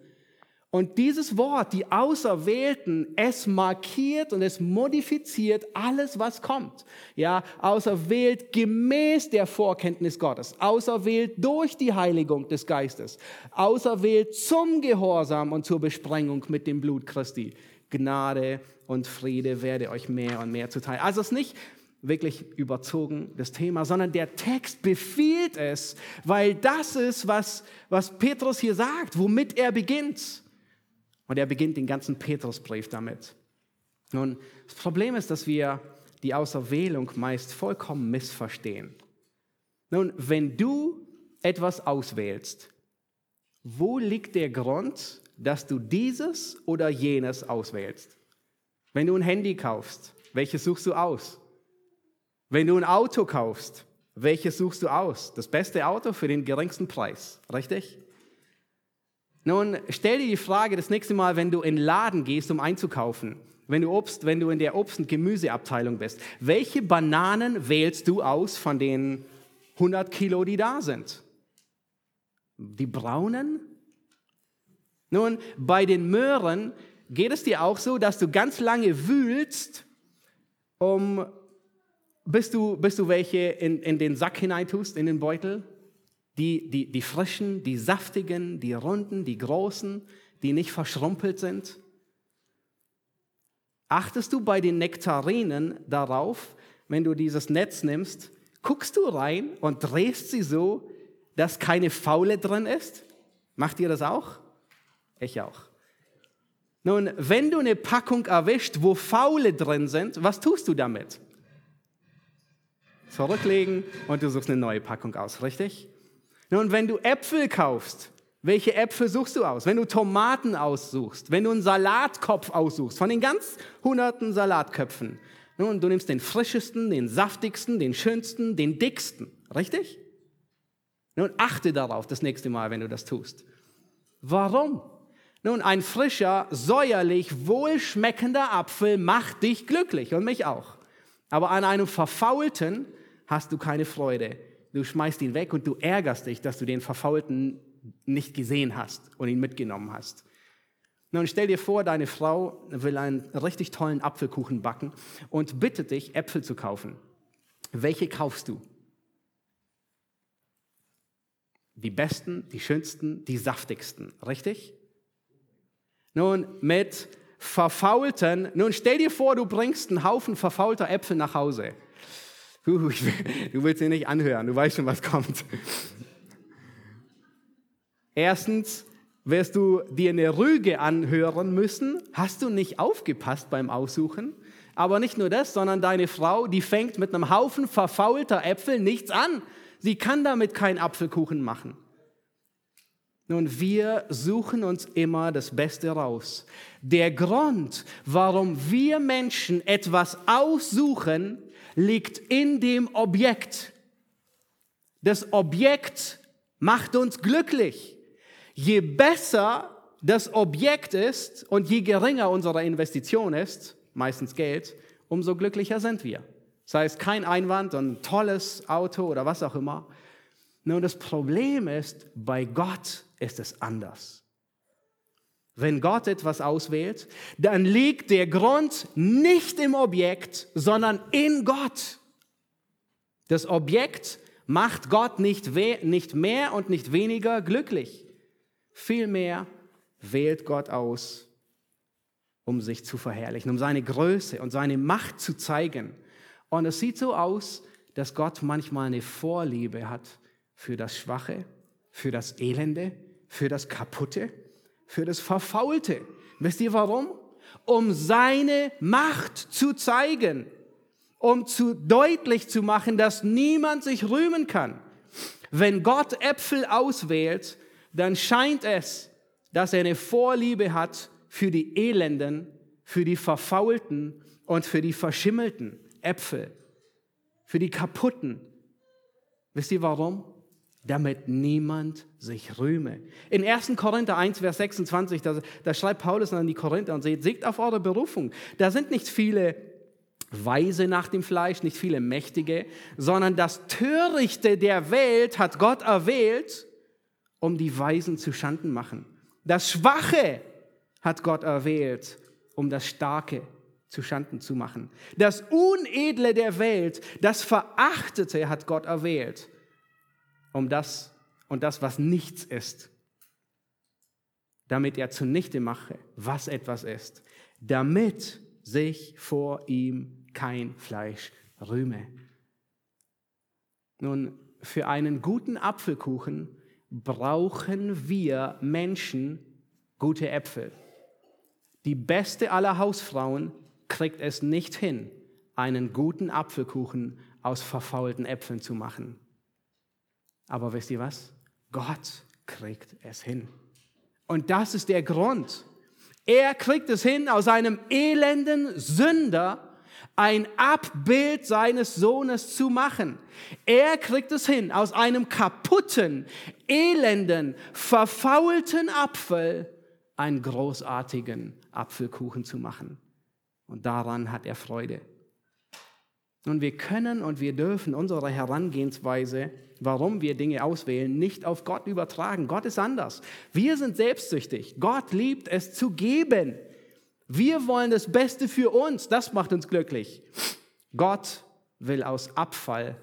[0.74, 6.84] Und dieses Wort, die Auserwählten, es markiert und es modifiziert alles, was kommt.
[7.14, 13.18] Ja, auserwählt gemäß der Vorkenntnis Gottes, auserwählt durch die Heiligung des Geistes,
[13.52, 17.52] auserwählt zum Gehorsam und zur Besprengung mit dem Blut Christi.
[17.90, 18.58] Gnade
[18.88, 20.98] und Friede werde euch mehr und mehr zuteil.
[20.98, 21.56] Also es ist nicht
[22.02, 28.58] wirklich überzogen, das Thema, sondern der Text befiehlt es, weil das ist, was, was Petrus
[28.58, 30.42] hier sagt, womit er beginnt.
[31.26, 33.34] Und er beginnt den ganzen Petrusbrief damit.
[34.12, 35.80] Nun, das Problem ist, dass wir
[36.22, 38.94] die Auserwählung meist vollkommen missverstehen.
[39.90, 41.06] Nun, wenn du
[41.42, 42.70] etwas auswählst,
[43.62, 48.16] wo liegt der Grund, dass du dieses oder jenes auswählst?
[48.92, 51.40] Wenn du ein Handy kaufst, welches suchst du aus?
[52.50, 53.84] Wenn du ein Auto kaufst,
[54.14, 55.34] welches suchst du aus?
[55.34, 57.98] Das beste Auto für den geringsten Preis, richtig?
[59.44, 62.60] Nun, stell dir die Frage das nächste Mal, wenn du in den Laden gehst, um
[62.60, 63.36] einzukaufen,
[63.68, 68.22] wenn du, Obst, wenn du in der Obst- und Gemüseabteilung bist, welche Bananen wählst du
[68.22, 69.24] aus von den
[69.74, 71.22] 100 Kilo, die da sind?
[72.56, 73.60] Die braunen?
[75.10, 76.72] Nun, bei den Möhren
[77.10, 79.84] Geht es dir auch so, dass du ganz lange wühlst,
[80.78, 81.26] um,
[82.24, 85.62] bis, du, bis du welche in, in den Sack hineintust, in den Beutel?
[86.36, 90.02] Die, die, die frischen, die saftigen, die runden, die großen,
[90.42, 91.78] die nicht verschrumpelt sind?
[93.88, 96.56] Achtest du bei den Nektarinen darauf,
[96.88, 98.30] wenn du dieses Netz nimmst,
[98.62, 100.90] guckst du rein und drehst sie so,
[101.36, 103.04] dass keine Faule drin ist?
[103.56, 104.40] Macht ihr das auch?
[105.20, 105.60] Ich auch.
[106.82, 111.18] Nun, wenn du eine Packung erwischt, wo Faule drin sind, was tust du damit?
[113.08, 115.88] Zurücklegen und du suchst eine neue Packung aus, richtig?
[116.50, 118.10] Nun, wenn du Äpfel kaufst,
[118.42, 119.64] welche Äpfel suchst du aus?
[119.64, 125.18] Wenn du Tomaten aussuchst, wenn du einen Salatkopf aussuchst, von den ganz hunderten Salatköpfen,
[125.56, 129.30] Nun, du nimmst den frischesten, den saftigsten, den schönsten, den dicksten.
[129.54, 129.98] Richtig?
[131.16, 133.44] Nun, achte darauf das nächste Mal, wenn du das tust.
[134.20, 134.82] Warum?
[135.42, 140.78] Nun, ein frischer, säuerlich, wohlschmeckender Apfel macht dich glücklich und mich auch.
[141.30, 142.86] Aber an einem verfaulten
[143.26, 144.36] hast du keine Freude.
[144.74, 147.60] Du schmeißt ihn weg und du ärgerst dich, dass du den verfaulten
[148.06, 150.24] nicht gesehen hast und ihn mitgenommen hast.
[151.12, 154.92] Nun stell dir vor, deine Frau will einen richtig tollen Apfelkuchen backen
[155.30, 156.96] und bittet dich, Äpfel zu kaufen.
[157.70, 158.60] Welche kaufst du?
[161.76, 164.74] Die besten, die schönsten, die saftigsten, richtig?
[166.14, 167.08] Nun, mit
[167.38, 171.74] verfaulten, nun stell dir vor, du bringst einen Haufen verfaulter Äpfel nach Hause.
[172.64, 175.44] Du, du willst sie nicht anhören, du weißt schon, was kommt.
[178.14, 178.86] Erstens,
[179.24, 182.02] wirst du dir eine Rüge anhören müssen.
[182.12, 184.34] Hast du nicht aufgepasst beim Aussuchen?
[184.74, 189.10] Aber nicht nur das, sondern deine Frau, die fängt mit einem Haufen verfaulter Äpfel nichts
[189.10, 189.42] an.
[189.78, 191.76] Sie kann damit keinen Apfelkuchen machen.
[193.26, 196.44] Nun, wir suchen uns immer das Beste raus.
[196.82, 201.38] Der Grund, warum wir Menschen etwas aussuchen,
[201.74, 203.72] liegt in dem Objekt.
[205.02, 206.20] Das Objekt
[206.58, 207.96] macht uns glücklich.
[208.54, 214.74] Je besser das Objekt ist und je geringer unsere Investition ist, meistens Geld,
[215.08, 216.22] umso glücklicher sind wir.
[216.64, 219.86] Das heißt, kein Einwand, ein tolles Auto oder was auch immer.
[220.64, 224.23] Nun, das Problem ist, bei Gott ist es anders.
[225.56, 232.00] Wenn Gott etwas auswählt, dann liegt der Grund nicht im Objekt, sondern in Gott.
[233.28, 238.04] Das Objekt macht Gott nicht, nicht mehr und nicht weniger glücklich.
[238.72, 239.46] Vielmehr
[240.00, 241.28] wählt Gott aus,
[242.44, 245.94] um sich zu verherrlichen, um seine Größe und seine Macht zu zeigen.
[246.48, 247.62] Und es sieht so aus,
[247.94, 250.18] dass Gott manchmal eine Vorliebe hat
[250.54, 251.44] für das Schwache,
[251.90, 252.92] für das Elende,
[253.28, 254.30] für das Kaputte,
[254.86, 256.00] für das Verfaulte.
[256.38, 257.08] Wisst ihr warum?
[257.64, 260.46] Um seine Macht zu zeigen,
[261.18, 264.80] um zu deutlich zu machen, dass niemand sich rühmen kann.
[265.50, 267.58] Wenn Gott Äpfel auswählt,
[267.92, 269.10] dann scheint es,
[269.52, 272.48] dass er eine Vorliebe hat für die Elenden,
[272.82, 276.52] für die Verfaulten und für die verschimmelten Äpfel,
[277.44, 278.40] für die kaputten.
[279.54, 280.33] Wisst ihr warum?
[280.86, 283.00] Damit niemand sich rühme.
[283.30, 283.72] In 1.
[283.76, 287.58] Korinther 1, Vers 26, da, da schreibt Paulus an die Korinther und sagt, seht auf
[287.58, 288.32] eure Berufung.
[288.58, 289.56] Da sind nicht viele
[290.30, 292.66] Weise nach dem Fleisch, nicht viele Mächtige,
[292.96, 296.66] sondern das Törichte der Welt hat Gott erwählt,
[297.38, 299.06] um die Weisen zu Schanden machen.
[299.44, 300.40] Das Schwache
[301.00, 302.18] hat Gott erwählt,
[302.56, 303.42] um das Starke
[303.88, 304.90] zu Schanden zu machen.
[305.16, 309.48] Das Unedle der Welt, das Verachtete hat Gott erwählt,
[310.54, 311.14] um das
[311.48, 312.90] und das, was nichts ist,
[314.68, 317.22] damit er zunichte mache, was etwas ist,
[317.60, 322.06] damit sich vor ihm kein Fleisch rühme.
[324.00, 326.56] Nun, für einen guten Apfelkuchen
[326.90, 329.40] brauchen wir Menschen
[329.98, 330.72] gute Äpfel.
[331.84, 333.52] Die beste aller Hausfrauen
[333.88, 335.10] kriegt es nicht hin,
[335.56, 339.18] einen guten Apfelkuchen aus verfaulten Äpfeln zu machen.
[340.48, 341.32] Aber wisst ihr was?
[341.72, 343.48] Gott kriegt es hin.
[344.26, 345.64] Und das ist der Grund.
[346.26, 349.74] Er kriegt es hin, aus einem elenden Sünder
[350.16, 353.18] ein Abbild seines Sohnes zu machen.
[353.66, 356.26] Er kriegt es hin, aus einem kaputten,
[356.68, 359.68] elenden, verfaulten Apfel
[360.16, 362.98] einen großartigen Apfelkuchen zu machen.
[363.66, 365.00] Und daran hat er Freude.
[366.46, 369.50] Und wir können und wir dürfen unsere Herangehensweise,
[369.84, 372.48] warum wir Dinge auswählen, nicht auf Gott übertragen.
[372.48, 373.22] Gott ist anders.
[373.52, 374.76] Wir sind selbstsüchtig.
[374.78, 376.54] Gott liebt es zu geben.
[377.28, 380.22] Wir wollen das Beste für uns, das macht uns glücklich.
[380.96, 381.44] Gott
[381.78, 382.96] will aus Abfall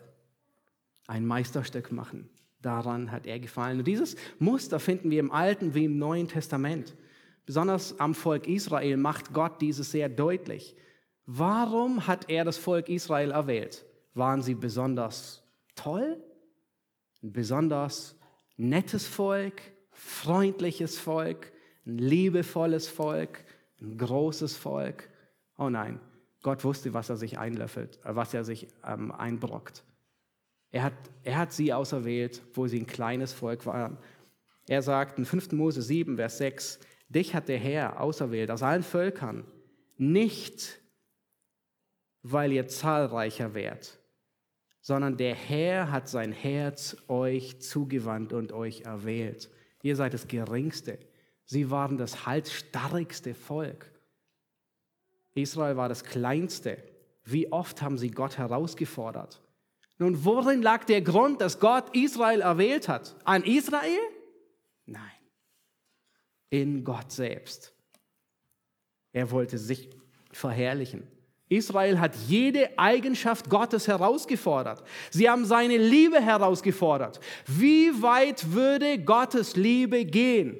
[1.08, 2.30] ein Meisterstück machen.
[2.62, 3.80] Daran hat er gefallen.
[3.80, 6.96] Und dieses Muster finden wir im Alten wie im Neuen Testament.
[7.46, 10.76] Besonders am Volk Israel macht Gott dieses sehr deutlich.
[11.26, 13.86] Warum hat er das Volk Israel erwählt?
[14.13, 15.44] Waren sie besonders
[15.76, 16.22] toll?
[17.24, 18.16] Ein besonders
[18.58, 21.52] nettes Volk, freundliches Volk,
[21.86, 23.44] ein liebevolles Volk,
[23.80, 25.10] ein großes Volk.
[25.58, 26.00] Oh nein,
[26.42, 29.84] Gott wusste, was er sich einlöffelt, äh, was er sich ähm, einbrockt.
[30.72, 33.98] Er hat, er hat sie auserwählt, wo sie ein kleines Volk waren.
[34.68, 35.52] Er sagt in 5.
[35.52, 36.80] Mose 7, Vers 6,
[37.10, 39.44] dich hat der Herr auserwählt aus allen Völkern,
[39.98, 40.80] nicht
[42.24, 44.00] weil ihr zahlreicher wärt,
[44.82, 49.50] sondern der Herr hat sein Herz euch zugewandt und euch erwählt.
[49.84, 51.00] Ihr seid das Geringste.
[51.46, 53.91] Sie waren das halsstarrigste Volk.
[55.34, 56.84] Israel war das Kleinste.
[57.24, 59.41] Wie oft haben sie Gott herausgefordert?
[59.98, 63.15] Nun, worin lag der Grund, dass Gott Israel erwählt hat?
[63.24, 64.00] An Israel?
[64.88, 65.02] Nein.
[66.50, 67.74] In Gott selbst.
[69.13, 69.89] Er wollte sich
[70.32, 71.08] verherrlichen.
[71.52, 74.82] Israel hat jede Eigenschaft Gottes herausgefordert.
[75.10, 77.20] Sie haben seine Liebe herausgefordert.
[77.46, 80.58] Wie weit würde Gottes Liebe gehen?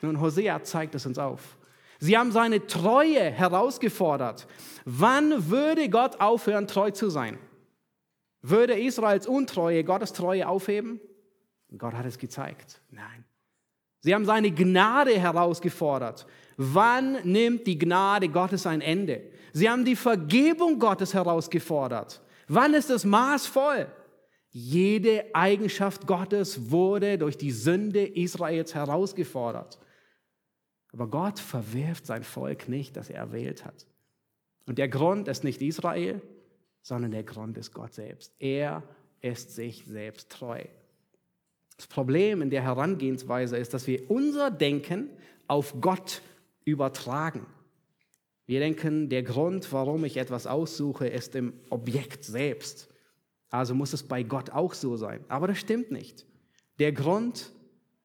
[0.00, 1.56] Nun, Hosea zeigt es uns auf.
[2.00, 4.48] Sie haben seine Treue herausgefordert.
[4.84, 7.38] Wann würde Gott aufhören, treu zu sein?
[8.40, 11.00] Würde Israels Untreue Gottes Treue aufheben?
[11.78, 12.80] Gott hat es gezeigt.
[12.90, 13.24] Nein.
[14.00, 16.26] Sie haben seine Gnade herausgefordert.
[16.56, 19.22] Wann nimmt die Gnade Gottes ein Ende?
[19.52, 22.22] Sie haben die Vergebung Gottes herausgefordert.
[22.48, 23.86] Wann ist es maßvoll?
[24.50, 29.78] Jede Eigenschaft Gottes wurde durch die Sünde Israels herausgefordert.
[30.92, 33.86] Aber Gott verwirft sein Volk nicht, das er erwählt hat.
[34.66, 36.20] Und der Grund ist nicht Israel,
[36.82, 38.34] sondern der Grund ist Gott selbst.
[38.38, 38.82] Er
[39.22, 40.62] ist sich selbst treu.
[41.76, 45.08] Das Problem in der Herangehensweise ist, dass wir unser Denken
[45.48, 46.20] auf Gott
[46.64, 47.46] übertragen.
[48.46, 52.88] Wir denken, der Grund, warum ich etwas aussuche, ist im Objekt selbst.
[53.50, 55.24] Also muss es bei Gott auch so sein.
[55.28, 56.26] Aber das stimmt nicht.
[56.78, 57.52] Der Grund,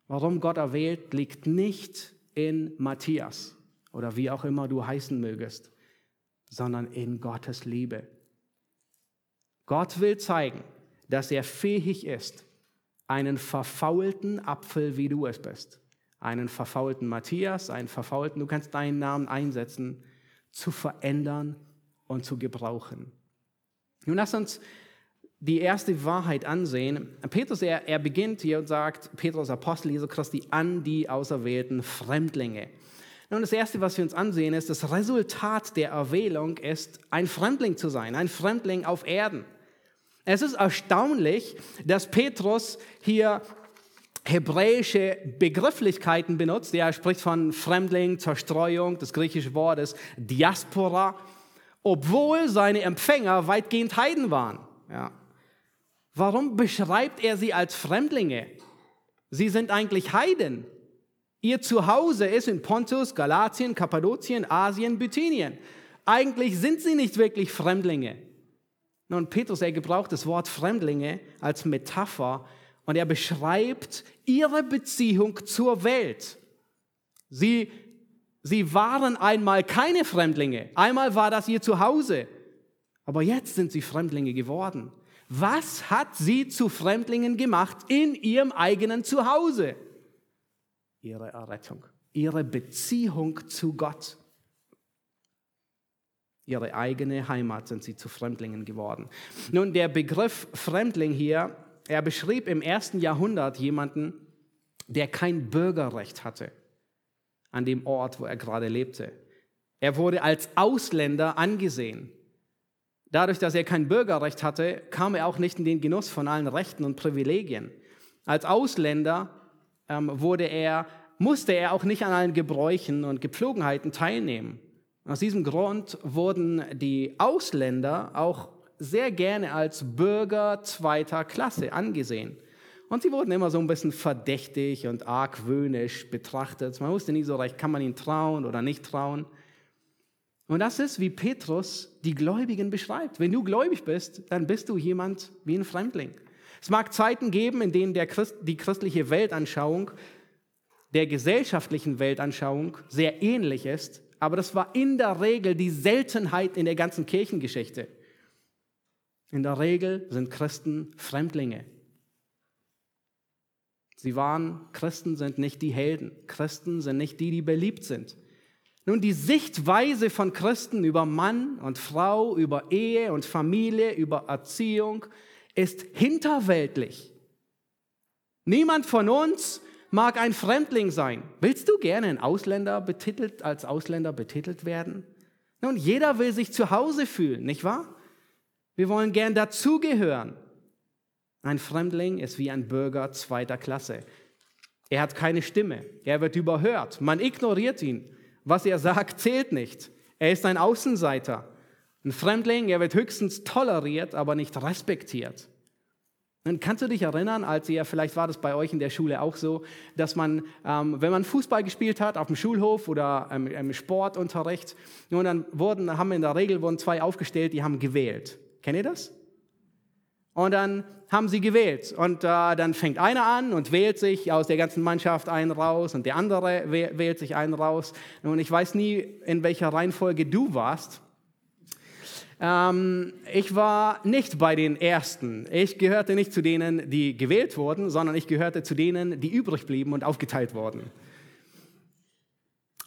[0.07, 3.55] warum Gott erwählt, liegt nicht in Matthias
[3.91, 5.71] oder wie auch immer du heißen mögest,
[6.49, 8.07] sondern in Gottes Liebe.
[9.65, 10.63] Gott will zeigen,
[11.09, 12.45] dass er fähig ist,
[13.07, 15.79] einen verfaulten Apfel, wie du es bist,
[16.19, 20.03] einen verfaulten Matthias, einen verfaulten, du kannst deinen Namen einsetzen,
[20.51, 21.55] zu verändern
[22.07, 23.11] und zu gebrauchen.
[24.05, 24.59] Nun lass uns
[25.39, 27.15] die erste Wahrheit ansehen.
[27.29, 32.69] Petrus, er, er beginnt hier und sagt, Petrus, Apostel Jesu Christi, an die auserwählten Fremdlinge.
[33.29, 37.75] Nun, das Erste, was wir uns ansehen, ist, das Resultat der Erwählung ist, ein Fremdling
[37.75, 39.43] zu sein, ein Fremdling auf Erden.
[40.23, 43.41] Es ist erstaunlich, dass Petrus hier
[44.29, 46.73] hebräische Begrifflichkeiten benutzt.
[46.73, 51.15] Er spricht von Fremdling, Zerstreuung, das griechische Wort ist Diaspora,
[51.83, 54.59] obwohl seine Empfänger weitgehend Heiden waren.
[54.89, 55.11] Ja.
[56.13, 58.47] Warum beschreibt er sie als Fremdlinge?
[59.29, 60.65] Sie sind eigentlich Heiden.
[61.41, 65.57] Ihr Zuhause ist in Pontus, Galatien, Kappadokien, Asien, Bithynien.
[66.05, 68.17] Eigentlich sind sie nicht wirklich Fremdlinge.
[69.09, 72.45] Nun, Petrus, er gebraucht das Wort Fremdlinge als Metapher
[72.87, 76.39] und er beschreibt ihre Beziehung zur Welt.
[77.29, 77.69] Sie,
[78.43, 80.69] sie waren einmal keine Fremdlinge.
[80.73, 82.27] Einmal war das ihr Zuhause.
[83.05, 84.91] Aber jetzt sind sie Fremdlinge geworden.
[85.27, 89.75] Was hat sie zu Fremdlingen gemacht in ihrem eigenen Zuhause?
[91.01, 94.17] Ihre Errettung, ihre Beziehung zu Gott.
[96.45, 99.09] Ihre eigene Heimat sind sie zu Fremdlingen geworden.
[99.51, 101.53] Nun, der Begriff Fremdling hier
[101.87, 104.13] er beschrieb im ersten Jahrhundert jemanden,
[104.87, 106.51] der kein Bürgerrecht hatte
[107.51, 109.11] an dem Ort, wo er gerade lebte.
[109.79, 112.11] Er wurde als Ausländer angesehen.
[113.11, 116.47] Dadurch, dass er kein Bürgerrecht hatte, kam er auch nicht in den Genuss von allen
[116.47, 117.71] Rechten und Privilegien.
[118.25, 119.29] Als Ausländer
[119.87, 120.85] ähm, wurde er,
[121.17, 124.59] musste er auch nicht an allen Gebräuchen und Gepflogenheiten teilnehmen.
[125.05, 132.37] Aus diesem Grund wurden die Ausländer auch sehr gerne als Bürger zweiter Klasse angesehen.
[132.89, 136.79] Und sie wurden immer so ein bisschen verdächtig und argwöhnisch betrachtet.
[136.79, 139.25] Man wusste nie so recht, kann man ihnen trauen oder nicht trauen.
[140.47, 143.19] Und das ist, wie Petrus die Gläubigen beschreibt.
[143.19, 146.11] Wenn du gläubig bist, dann bist du jemand wie ein Fremdling.
[146.61, 149.91] Es mag Zeiten geben, in denen Christ, die christliche Weltanschauung
[150.93, 156.65] der gesellschaftlichen Weltanschauung sehr ähnlich ist, aber das war in der Regel die Seltenheit in
[156.65, 157.87] der ganzen Kirchengeschichte.
[159.31, 161.65] In der Regel sind Christen Fremdlinge.
[163.97, 166.11] Sie waren, Christen sind nicht die Helden.
[166.27, 168.15] Christen sind nicht die, die beliebt sind.
[168.85, 175.05] Nun, die Sichtweise von Christen über Mann und Frau, über Ehe und Familie, über Erziehung
[175.55, 177.11] ist hinterweltlich.
[178.45, 179.61] Niemand von uns
[179.91, 181.23] mag ein Fremdling sein.
[181.41, 185.05] Willst du gerne ein Ausländer betitelt, als Ausländer betitelt werden?
[185.59, 187.96] Nun, jeder will sich zu Hause fühlen, nicht wahr?
[188.77, 190.37] Wir wollen gern dazugehören.
[191.41, 194.01] Ein Fremdling ist wie ein Bürger zweiter Klasse.
[194.89, 195.83] Er hat keine Stimme.
[196.03, 197.01] Er wird überhört.
[197.01, 198.05] Man ignoriert ihn.
[198.45, 199.91] Was er sagt, zählt nicht.
[200.19, 201.49] Er ist ein Außenseiter.
[202.05, 205.49] Ein Fremdling, er wird höchstens toleriert, aber nicht respektiert.
[206.45, 209.21] Und kannst du dich erinnern, als ihr, vielleicht war das bei euch in der Schule
[209.21, 209.65] auch so,
[209.97, 214.77] dass man, ähm, wenn man Fußball gespielt hat, auf dem Schulhof oder ähm, im Sportunterricht,
[215.09, 218.37] nun, dann wurden, haben in der Regel wurden zwei aufgestellt, die haben gewählt.
[218.67, 219.13] Kennt ihr das?
[220.33, 221.93] Und dann haben sie gewählt.
[221.93, 225.95] Und äh, dann fängt einer an und wählt sich aus der ganzen Mannschaft einen raus
[225.95, 227.93] und der andere wählt sich einen raus.
[228.23, 230.99] Und ich weiß nie, in welcher Reihenfolge du warst.
[232.41, 235.45] Ähm, ich war nicht bei den Ersten.
[235.49, 239.65] Ich gehörte nicht zu denen, die gewählt wurden, sondern ich gehörte zu denen, die übrig
[239.65, 240.91] blieben und aufgeteilt wurden.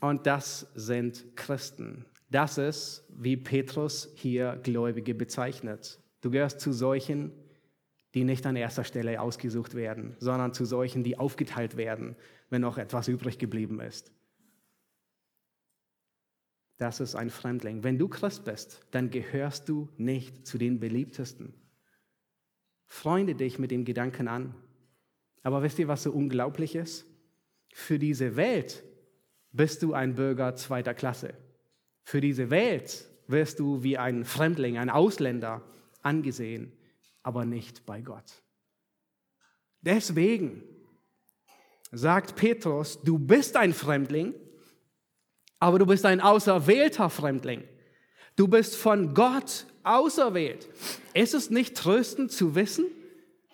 [0.03, 2.05] Und das sind Christen.
[2.31, 5.99] Das ist, wie Petrus hier Gläubige bezeichnet.
[6.21, 7.33] Du gehörst zu solchen,
[8.15, 12.17] die nicht an erster Stelle ausgesucht werden, sondern zu solchen, die aufgeteilt werden,
[12.49, 14.13] wenn noch etwas übrig geblieben ist
[16.81, 17.85] das ist ein Fremdling.
[17.85, 21.53] Wenn du Christ bist, dann gehörst du nicht zu den beliebtesten.
[22.87, 24.55] Freunde dich mit dem Gedanken an.
[25.43, 27.05] Aber wisst ihr, was so unglaublich ist?
[27.75, 28.83] Für diese Welt
[29.53, 31.35] bist du ein Bürger zweiter Klasse.
[32.11, 35.63] Für diese Welt wirst du wie ein Fremdling, ein Ausländer
[36.03, 36.73] angesehen,
[37.23, 38.43] aber nicht bei Gott.
[39.81, 40.63] Deswegen
[41.93, 44.35] sagt Petrus, du bist ein Fremdling
[45.61, 47.63] aber du bist ein auserwählter Fremdling.
[48.35, 50.67] Du bist von Gott auserwählt.
[51.13, 52.87] Ist es nicht tröstend zu wissen?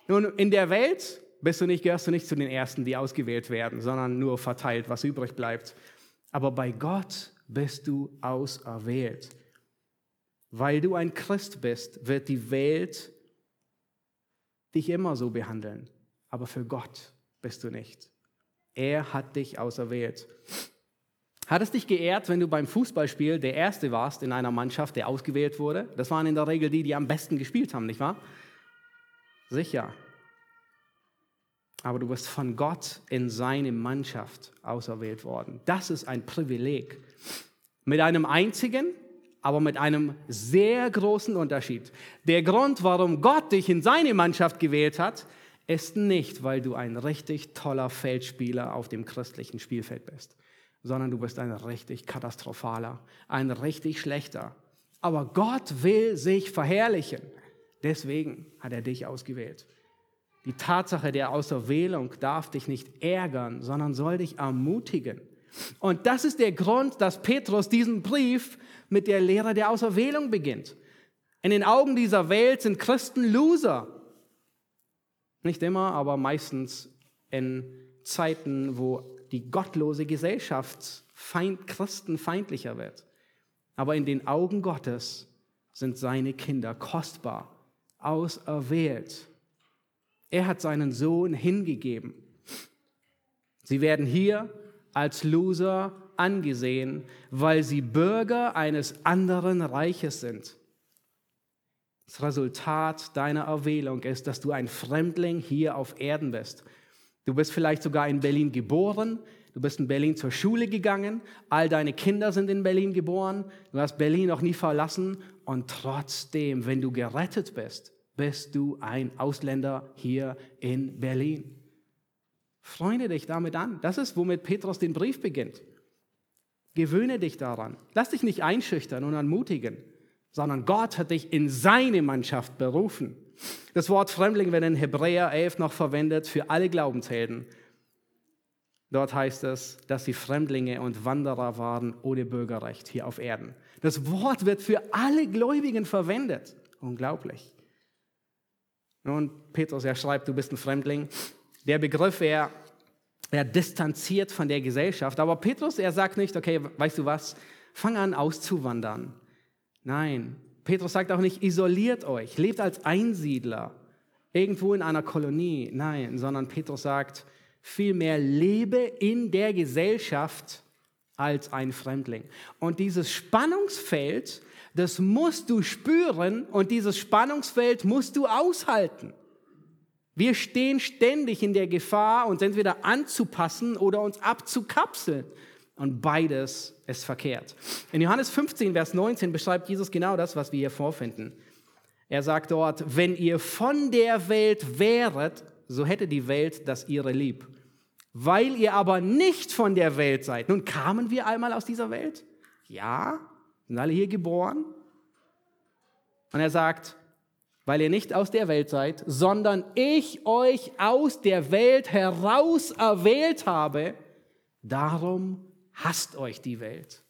[0.07, 3.49] Nun, in der Welt bist du nicht, gehörst du nicht zu den Ersten, die ausgewählt
[3.49, 5.75] werden, sondern nur verteilt, was übrig bleibt.
[6.31, 9.29] Aber bei Gott bist du auserwählt.
[10.51, 13.11] Weil du ein Christ bist, wird die Welt
[14.73, 15.89] dich immer so behandeln.
[16.29, 18.09] Aber für Gott bist du nicht.
[18.73, 20.27] Er hat dich auserwählt.
[21.47, 25.07] Hat es dich geehrt, wenn du beim Fußballspiel der Erste warst in einer Mannschaft, der
[25.07, 25.87] ausgewählt wurde?
[25.95, 28.21] Das waren in der Regel die, die am besten gespielt haben, nicht wahr?
[29.49, 29.93] Sicher.
[31.83, 35.61] Aber du bist von Gott in seine Mannschaft auserwählt worden.
[35.65, 36.99] Das ist ein Privileg.
[37.85, 38.87] Mit einem einzigen,
[39.41, 41.91] aber mit einem sehr großen Unterschied.
[42.25, 45.25] Der Grund, warum Gott dich in seine Mannschaft gewählt hat,
[45.67, 50.35] ist nicht, weil du ein richtig toller Feldspieler auf dem christlichen Spielfeld bist
[50.87, 54.55] sondern du bist ein richtig katastrophaler, ein richtig schlechter.
[55.01, 57.21] Aber Gott will sich verherrlichen.
[57.83, 59.67] Deswegen hat er dich ausgewählt.
[60.47, 65.19] Die Tatsache der Auserwählung darf dich nicht ärgern, sondern soll dich ermutigen.
[65.79, 68.57] Und das ist der Grund, dass Petrus diesen Brief
[68.87, 70.77] mit der Lehre der Auserwählung beginnt.
[71.41, 73.89] In den Augen dieser Welt sind Christen Loser.
[75.43, 76.97] Nicht immer, aber meistens
[77.29, 77.65] in
[78.03, 83.05] Zeiten, wo die gottlose Gesellschaft feind, christenfeindlicher wird.
[83.75, 85.27] Aber in den Augen Gottes
[85.73, 87.53] sind seine Kinder kostbar,
[87.97, 89.27] auserwählt.
[90.29, 92.13] Er hat seinen Sohn hingegeben.
[93.63, 94.49] Sie werden hier
[94.93, 100.57] als Loser angesehen, weil sie Bürger eines anderen Reiches sind.
[102.07, 106.63] Das Resultat deiner Erwählung ist, dass du ein Fremdling hier auf Erden bist.
[107.25, 109.19] Du bist vielleicht sogar in Berlin geboren,
[109.53, 113.79] du bist in Berlin zur Schule gegangen, all deine Kinder sind in Berlin geboren, du
[113.79, 115.17] hast Berlin noch nie verlassen.
[115.43, 121.55] Und trotzdem, wenn du gerettet bist, bist du ein Ausländer hier in Berlin.
[122.61, 123.79] Freunde dich damit an.
[123.81, 125.61] Das ist, womit Petrus den Brief beginnt.
[126.73, 127.77] Gewöhne dich daran.
[127.93, 129.77] Lass dich nicht einschüchtern und ermutigen,
[130.31, 133.15] sondern Gott hat dich in seine Mannschaft berufen.
[133.73, 137.45] Das Wort Fremdling wird in Hebräer 11 noch verwendet für alle Glaubenshelden.
[138.89, 143.53] Dort heißt es, dass sie Fremdlinge und Wanderer waren ohne Bürgerrecht hier auf Erden.
[143.81, 146.55] Das Wort wird für alle Gläubigen verwendet.
[146.79, 147.53] Unglaublich.
[149.03, 151.07] Und Petrus, er schreibt, du bist ein Fremdling.
[151.65, 152.51] Der Begriff, er,
[153.31, 155.19] er distanziert von der Gesellschaft.
[155.19, 157.35] Aber Petrus, er sagt nicht, okay, weißt du was,
[157.73, 159.13] fang an auszuwandern.
[159.83, 163.73] Nein, Petrus sagt auch nicht, isoliert euch, lebt als Einsiedler,
[164.33, 165.69] irgendwo in einer Kolonie.
[165.71, 167.25] Nein, sondern Petrus sagt,
[167.61, 170.63] vielmehr lebe in der Gesellschaft
[171.15, 172.23] als ein Fremdling.
[172.59, 174.41] Und dieses Spannungsfeld,
[174.77, 179.13] das musst du spüren und dieses Spannungsfeld musst du aushalten.
[180.15, 185.25] Wir stehen ständig in der Gefahr, uns entweder anzupassen oder uns abzukapseln.
[185.75, 187.55] Und beides ist verkehrt.
[187.91, 191.33] In Johannes 15, Vers 19 beschreibt Jesus genau das, was wir hier vorfinden.
[192.09, 197.11] Er sagt dort, wenn ihr von der Welt wäret, so hätte die Welt das ihre
[197.11, 197.47] lieb.
[198.13, 200.49] Weil ihr aber nicht von der Welt seid.
[200.49, 202.23] Nun kamen wir einmal aus dieser Welt?
[202.67, 203.19] Ja,
[203.67, 204.65] sind alle hier geboren?
[206.31, 206.95] Und er sagt,
[207.65, 213.45] weil ihr nicht aus der Welt seid, sondern ich euch aus der Welt heraus erwählt
[213.45, 213.93] habe,
[214.61, 217.03] darum hasst euch die Welt.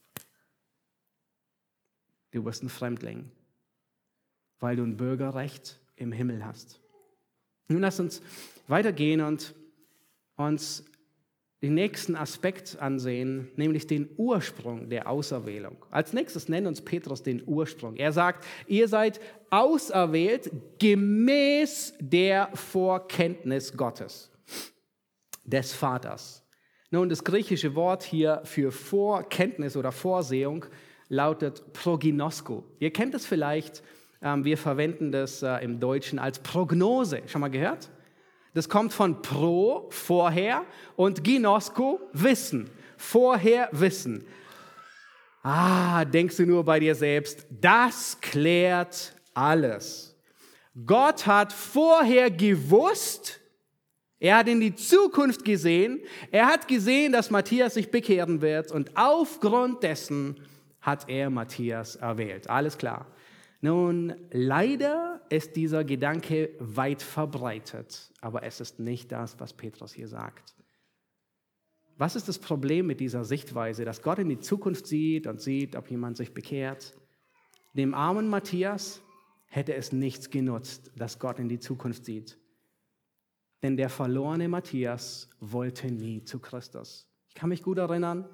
[2.32, 3.32] Du bist ein Fremdling,
[4.60, 6.80] weil du ein Bürgerrecht im Himmel hast.
[7.68, 8.22] Nun lass uns
[8.68, 9.54] weitergehen und
[10.36, 10.86] uns
[11.62, 15.86] den nächsten Aspekt ansehen, nämlich den Ursprung der Auserwählung.
[15.90, 17.96] Als nächstes nennt uns Petrus den Ursprung.
[17.96, 24.32] Er sagt, ihr seid auserwählt gemäß der Vorkenntnis Gottes,
[25.44, 26.44] des Vaters.
[26.92, 30.66] Nun, das griechische Wort hier für Vorkenntnis oder Vorsehung
[31.10, 32.64] lautet proginosko.
[32.80, 33.82] Ihr kennt es vielleicht,
[34.22, 37.24] ähm, wir verwenden das äh, im Deutschen als Prognose.
[37.26, 37.90] Schon mal gehört?
[38.58, 42.72] Das kommt von pro, vorher, und ginosko, wissen.
[42.98, 44.26] Vorher wissen.
[45.44, 50.16] Ah, denkst du nur bei dir selbst, das klärt alles.
[50.88, 53.40] Gott hat vorher gewusst,
[54.20, 56.00] er hat in die Zukunft gesehen,
[56.32, 60.36] er hat gesehen, dass Matthias sich bekehren wird und aufgrund dessen
[60.82, 62.50] hat er Matthias erwählt.
[62.50, 63.06] Alles klar.
[63.62, 70.08] Nun, leider ist dieser Gedanke weit verbreitet, aber es ist nicht das, was Petrus hier
[70.08, 70.56] sagt.
[71.98, 75.76] Was ist das Problem mit dieser Sichtweise, dass Gott in die Zukunft sieht und sieht,
[75.76, 76.96] ob jemand sich bekehrt?
[77.74, 79.02] Dem armen Matthias
[79.48, 82.38] hätte es nichts genutzt, dass Gott in die Zukunft sieht.
[83.64, 87.08] Denn der verlorene Matthias wollte nie zu Christus.
[87.30, 88.30] Ich kann mich gut erinnern,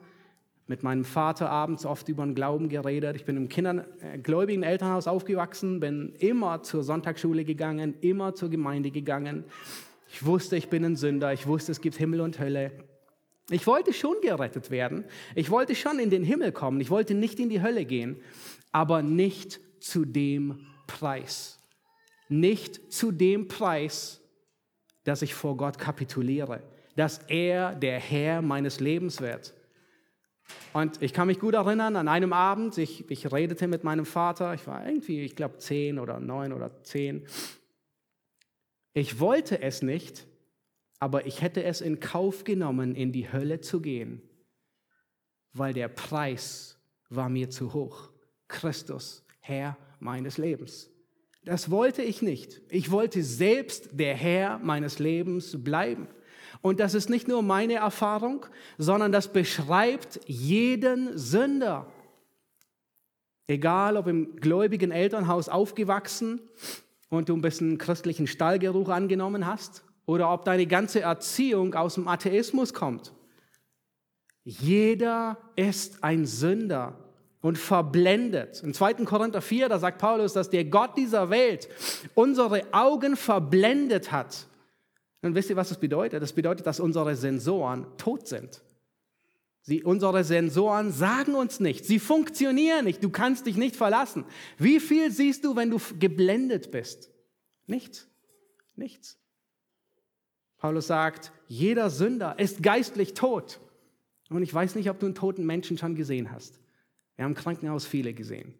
[0.67, 3.15] mit meinem Vater abends oft über den Glauben geredet.
[3.15, 8.91] Ich bin im kindergläubigen äh, Elternhaus aufgewachsen, bin immer zur Sonntagsschule gegangen, immer zur Gemeinde
[8.91, 9.43] gegangen.
[10.13, 11.33] Ich wusste, ich bin ein Sünder.
[11.33, 12.71] Ich wusste, es gibt Himmel und Hölle.
[13.49, 15.03] Ich wollte schon gerettet werden.
[15.35, 16.79] Ich wollte schon in den Himmel kommen.
[16.79, 18.21] Ich wollte nicht in die Hölle gehen,
[18.71, 21.59] aber nicht zu dem Preis.
[22.29, 24.21] Nicht zu dem Preis,
[25.03, 26.63] dass ich vor Gott kapituliere,
[26.95, 29.53] dass er der Herr meines Lebens wird.
[30.73, 34.53] Und ich kann mich gut erinnern, an einem Abend, ich, ich redete mit meinem Vater,
[34.53, 37.25] ich war irgendwie, ich glaube, zehn oder neun oder zehn.
[38.93, 40.25] Ich wollte es nicht,
[40.99, 44.21] aber ich hätte es in Kauf genommen, in die Hölle zu gehen,
[45.53, 46.79] weil der Preis
[47.09, 48.09] war mir zu hoch.
[48.47, 50.89] Christus, Herr meines Lebens.
[51.45, 52.61] Das wollte ich nicht.
[52.69, 56.07] Ich wollte selbst der Herr meines Lebens bleiben.
[56.63, 58.45] Und das ist nicht nur meine Erfahrung,
[58.77, 61.85] sondern das beschreibt jeden Sünder.
[63.47, 66.39] Egal, ob im gläubigen Elternhaus aufgewachsen
[67.09, 72.07] und du ein bisschen christlichen Stallgeruch angenommen hast, oder ob deine ganze Erziehung aus dem
[72.07, 73.13] Atheismus kommt.
[74.45, 76.97] Jeder ist ein Sünder
[77.41, 78.63] und verblendet.
[78.63, 79.05] In 2.
[79.05, 81.69] Korinther 4, da sagt Paulus, dass der Gott dieser Welt
[82.15, 84.47] unsere Augen verblendet hat
[85.23, 86.21] und wisst ihr, was das bedeutet?
[86.21, 88.61] Das bedeutet, dass unsere Sensoren tot sind.
[89.61, 94.25] Sie, unsere Sensoren sagen uns nicht, sie funktionieren nicht, du kannst dich nicht verlassen.
[94.57, 97.09] Wie viel siehst du, wenn du geblendet bist?
[97.65, 98.09] Nichts,
[98.75, 99.17] nichts.
[100.57, 103.61] Paulus sagt, jeder Sünder ist geistlich tot.
[104.29, 106.59] Und ich weiß nicht, ob du einen toten Menschen schon gesehen hast.
[107.15, 108.53] Wir haben im Krankenhaus viele gesehen.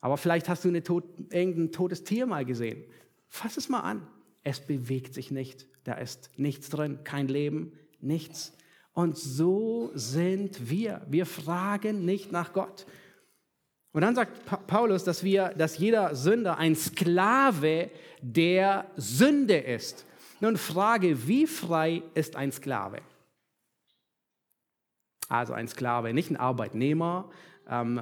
[0.00, 2.84] Aber vielleicht hast du eine tot, irgendein totes Tier mal gesehen.
[3.26, 4.06] Fass es mal an.
[4.44, 5.66] Es bewegt sich nicht.
[5.84, 8.56] Da ist nichts drin, kein Leben, nichts.
[8.92, 11.02] Und so sind wir.
[11.08, 12.86] Wir fragen nicht nach Gott.
[13.92, 20.04] Und dann sagt Paulus, dass wir, dass jeder Sünder ein Sklave der Sünde ist.
[20.40, 22.98] Nun frage, wie frei ist ein Sklave?
[25.28, 27.30] Also ein Sklave, nicht ein Arbeitnehmer
[27.68, 28.00] ähm,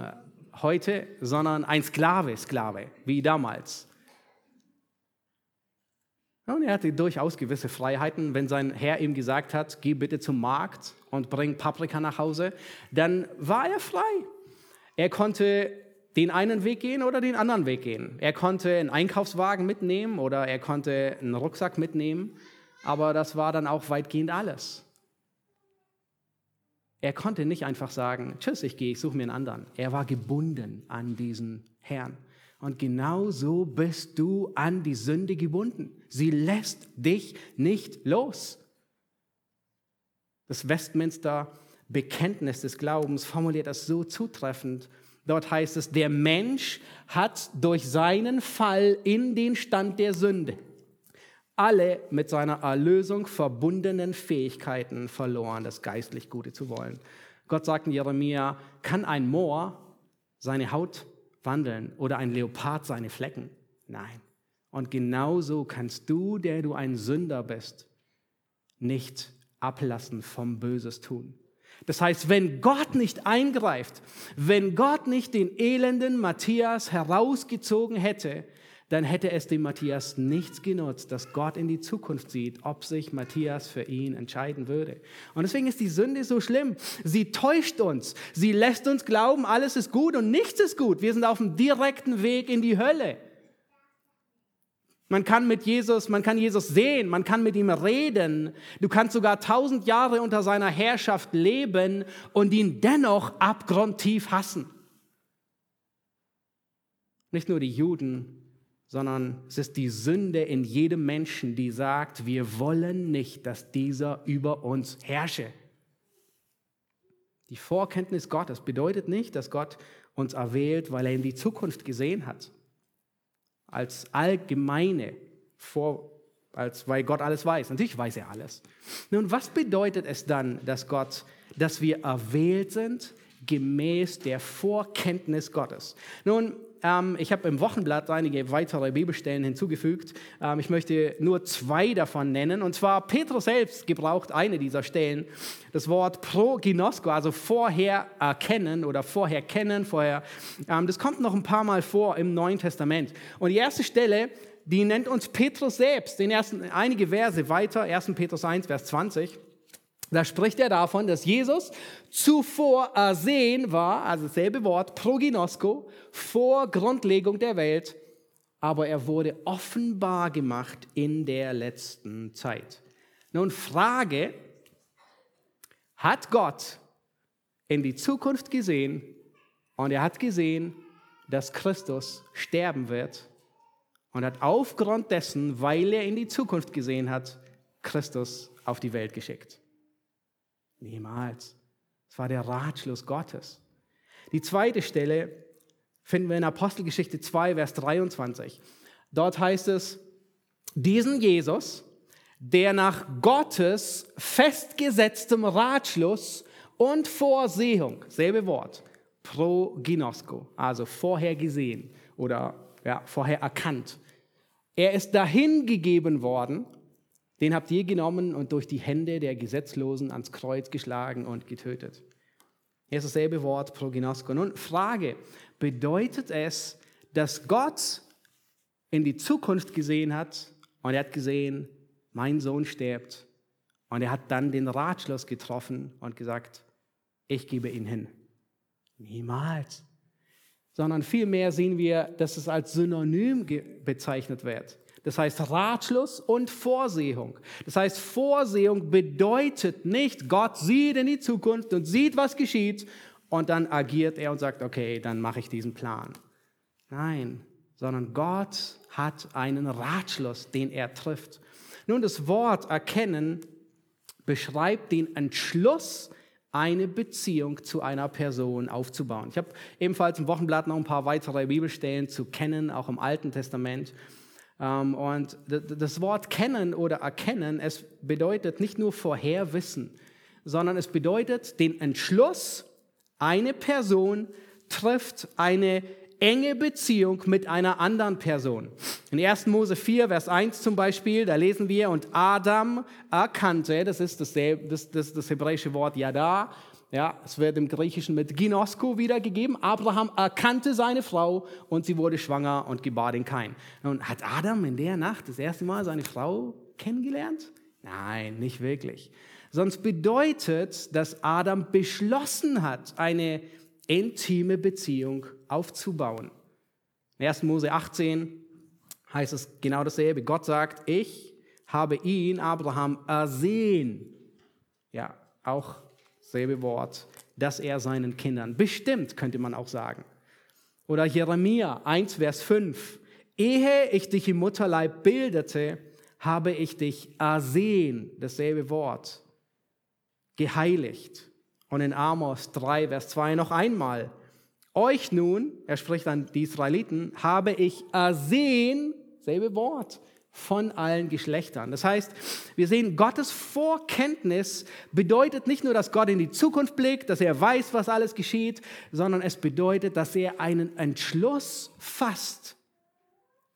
[0.61, 3.89] heute, sondern ein Sklave, Sklave, wie damals.
[6.47, 8.35] Und er hatte durchaus gewisse Freiheiten.
[8.35, 12.53] Wenn sein Herr ihm gesagt hat, geh bitte zum Markt und bring Paprika nach Hause,
[12.91, 14.01] dann war er frei.
[14.97, 15.73] Er konnte
[16.17, 18.17] den einen Weg gehen oder den anderen Weg gehen.
[18.19, 22.37] Er konnte einen Einkaufswagen mitnehmen oder er konnte einen Rucksack mitnehmen,
[22.85, 24.85] aber das war dann auch weitgehend alles.
[27.01, 29.67] Er konnte nicht einfach sagen, tschüss, ich gehe, ich suche mir einen anderen.
[29.77, 32.17] Er war gebunden an diesen Herrn.
[32.63, 36.01] Und genau so bist du an die Sünde gebunden.
[36.09, 38.61] Sie lässt dich nicht los.
[40.47, 41.59] Das Westminster
[41.89, 44.89] Bekenntnis des Glaubens formuliert das so zutreffend.
[45.27, 50.57] Dort heißt es, der Mensch hat durch seinen Fall in den Stand der Sünde
[51.57, 57.01] alle mit seiner Erlösung verbundenen Fähigkeiten verloren, das geistlich Gute zu wollen.
[57.49, 59.81] Gott sagt in Jeremia, kann ein Moor
[60.39, 61.07] seine Haut
[61.45, 63.51] wandeln oder ein Leopard seine Flecken.
[63.89, 64.21] Nein.
[64.71, 67.87] Und genauso kannst du, der du ein Sünder bist,
[68.79, 71.35] nicht ablassen vom Böses tun.
[71.87, 74.03] Das heißt, wenn Gott nicht eingreift,
[74.37, 78.45] wenn Gott nicht den elenden Matthias herausgezogen hätte,
[78.93, 83.15] dann hätte es dem Matthias nichts genutzt, dass Gott in die Zukunft sieht, ob sich
[83.15, 85.01] Matthias für ihn entscheiden würde.
[85.35, 86.77] Und deswegen ist die Sünde so schlimm.
[87.03, 88.15] Sie täuscht uns.
[88.35, 91.01] Sie lässt uns glauben, alles ist gut und nichts ist gut.
[91.01, 93.17] Wir sind auf dem direkten Weg in die Hölle.
[95.09, 98.53] Man kann mit Jesus, man kann Jesus sehen, man kann mit ihm reden.
[98.83, 104.69] Du kannst sogar tausend Jahre unter seiner Herrschaft leben und ihn dennoch abgrundtief hassen.
[107.31, 108.42] Nicht nur die Juden,
[108.93, 114.21] sondern es ist die Sünde in jedem Menschen, die sagt, wir wollen nicht, dass dieser
[114.27, 115.51] über uns herrsche.
[117.49, 119.79] Die Vorkenntnis Gottes bedeutet nicht, dass Gott
[120.15, 122.53] uns erwählt, weil er in die Zukunft gesehen hat.
[123.67, 125.15] Als allgemeine,
[125.57, 126.11] Vor
[126.53, 127.71] als weil Gott alles weiß.
[127.71, 128.61] Natürlich weiß er alles.
[129.11, 131.25] Nun, was bedeutet es dann, dass Gott,
[131.57, 133.15] dass wir erwählt sind
[133.47, 135.97] gemäß der Vorkenntnis Gottes?
[136.27, 140.15] Nun, ähm, ich habe im Wochenblatt einige weitere Bibelstellen hinzugefügt.
[140.41, 142.63] Ähm, ich möchte nur zwei davon nennen.
[142.63, 145.27] Und zwar Petrus selbst gebraucht eine dieser Stellen.
[145.73, 150.23] Das Wort proginosko, also vorher erkennen oder vorher kennen, vorher.
[150.69, 153.13] Ähm, das kommt noch ein paar Mal vor im Neuen Testament.
[153.39, 154.31] Und die erste Stelle,
[154.65, 156.19] die nennt uns Petrus selbst.
[156.19, 158.13] Den ersten, einige Verse weiter, 1.
[158.15, 159.39] Petrus 1, Vers 20.
[160.13, 161.71] Da spricht er davon, dass Jesus
[162.11, 167.97] zuvor ersehen war, also dasselbe Wort, proginosko, vor Grundlegung der Welt,
[168.61, 172.83] aber er wurde offenbar gemacht in der letzten Zeit.
[173.33, 174.35] Nun Frage,
[175.97, 176.79] hat Gott
[177.69, 179.03] in die Zukunft gesehen
[179.77, 180.75] und er hat gesehen,
[181.31, 183.31] dass Christus sterben wird
[184.13, 187.39] und hat aufgrund dessen, weil er in die Zukunft gesehen hat,
[187.81, 189.62] Christus auf die Welt geschickt.
[190.83, 191.57] Niemals.
[192.11, 193.61] Es war der Ratschluss Gottes.
[194.33, 195.47] Die zweite Stelle
[196.03, 198.61] finden wir in Apostelgeschichte 2, Vers 23.
[199.13, 200.01] Dort heißt es,
[200.75, 201.85] diesen Jesus,
[202.39, 206.45] der nach Gottes festgesetztem Ratschluss
[206.77, 208.83] und Vorsehung, selbe Wort,
[209.23, 212.55] proginosko, also vorher gesehen oder
[212.85, 213.99] ja, vorher erkannt.
[214.75, 216.67] Er ist dahin gegeben worden
[217.43, 222.01] den habt ihr genommen und durch die Hände der Gesetzlosen ans Kreuz geschlagen und getötet.
[222.87, 224.33] Hier ist dasselbe Wort, proginosko.
[224.33, 225.17] Nun, Frage,
[225.59, 226.79] bedeutet es,
[227.13, 228.01] dass Gott
[228.93, 231.69] in die Zukunft gesehen hat und er hat gesehen,
[232.13, 233.27] mein Sohn stirbt
[233.89, 236.63] und er hat dann den Ratschluss getroffen und gesagt,
[237.27, 238.07] ich gebe ihn hin.
[238.99, 239.85] Niemals.
[240.75, 243.45] Sondern vielmehr sehen wir, dass es als Synonym
[243.85, 244.79] bezeichnet wird.
[245.05, 247.39] Das heißt Ratschluss und Vorsehung.
[247.65, 252.89] Das heißt, Vorsehung bedeutet nicht, Gott sieht in die Zukunft und sieht, was geschieht
[253.29, 256.13] und dann agiert er und sagt, okay, dann mache ich diesen Plan.
[256.91, 257.41] Nein,
[257.77, 261.41] sondern Gott hat einen Ratschluss, den er trifft.
[261.87, 263.41] Nun, das Wort erkennen
[264.25, 266.11] beschreibt den Entschluss,
[266.53, 269.29] eine Beziehung zu einer Person aufzubauen.
[269.31, 269.49] Ich habe
[269.81, 273.95] ebenfalls im Wochenblatt noch ein paar weitere Bibelstellen zu kennen, auch im Alten Testament.
[274.61, 279.91] Ähm, und das Wort kennen oder erkennen, es bedeutet nicht nur vorherwissen,
[280.45, 282.65] sondern es bedeutet den Entschluss,
[283.19, 284.29] eine Person
[284.69, 285.83] trifft eine
[286.23, 288.69] enge Beziehung mit einer anderen Person.
[289.11, 289.47] In 1.
[289.49, 294.33] Mose 4, Vers 1 zum Beispiel, da lesen wir, und Adam erkannte, das ist das,
[294.33, 296.53] das, das, das hebräische Wort Yada,
[296.93, 299.61] ja, es wird im Griechischen mit Ginosko wiedergegeben.
[299.63, 303.57] Abraham erkannte seine Frau und sie wurde schwanger und gebar den Kain.
[303.83, 307.51] Und hat Adam in der Nacht das erste Mal seine Frau kennengelernt?
[307.81, 309.11] Nein, nicht wirklich.
[309.51, 313.41] Sonst bedeutet, dass Adam beschlossen hat, eine
[313.87, 316.31] intime Beziehung aufzubauen.
[317.19, 317.43] In 1.
[317.43, 318.39] Mose 18
[319.15, 320.23] heißt es genau dasselbe.
[320.23, 321.35] Gott sagt, ich
[321.67, 324.15] habe ihn, Abraham, ersehen.
[324.93, 325.81] Ja, auch
[326.23, 327.07] selbe Wort,
[327.37, 330.05] dass er seinen Kindern bestimmt, könnte man auch sagen.
[330.87, 332.99] Oder Jeremia 1, Vers 5.
[333.37, 335.79] Ehe ich dich im Mutterleib bildete,
[336.19, 339.23] habe ich dich ersehen, dasselbe Wort,
[340.37, 341.31] geheiligt.
[341.69, 344.13] Und in Amos 3, Vers 2 noch einmal.
[344.75, 350.01] Euch nun, er spricht an die Israeliten, habe ich ersehen, selbe Wort,
[350.35, 351.71] von allen Geschlechtern.
[351.71, 352.11] Das heißt,
[352.57, 357.39] wir sehen, Gottes Vorkenntnis bedeutet nicht nur, dass Gott in die Zukunft blickt, dass er
[357.39, 362.57] weiß, was alles geschieht, sondern es bedeutet, dass er einen Entschluss fasst,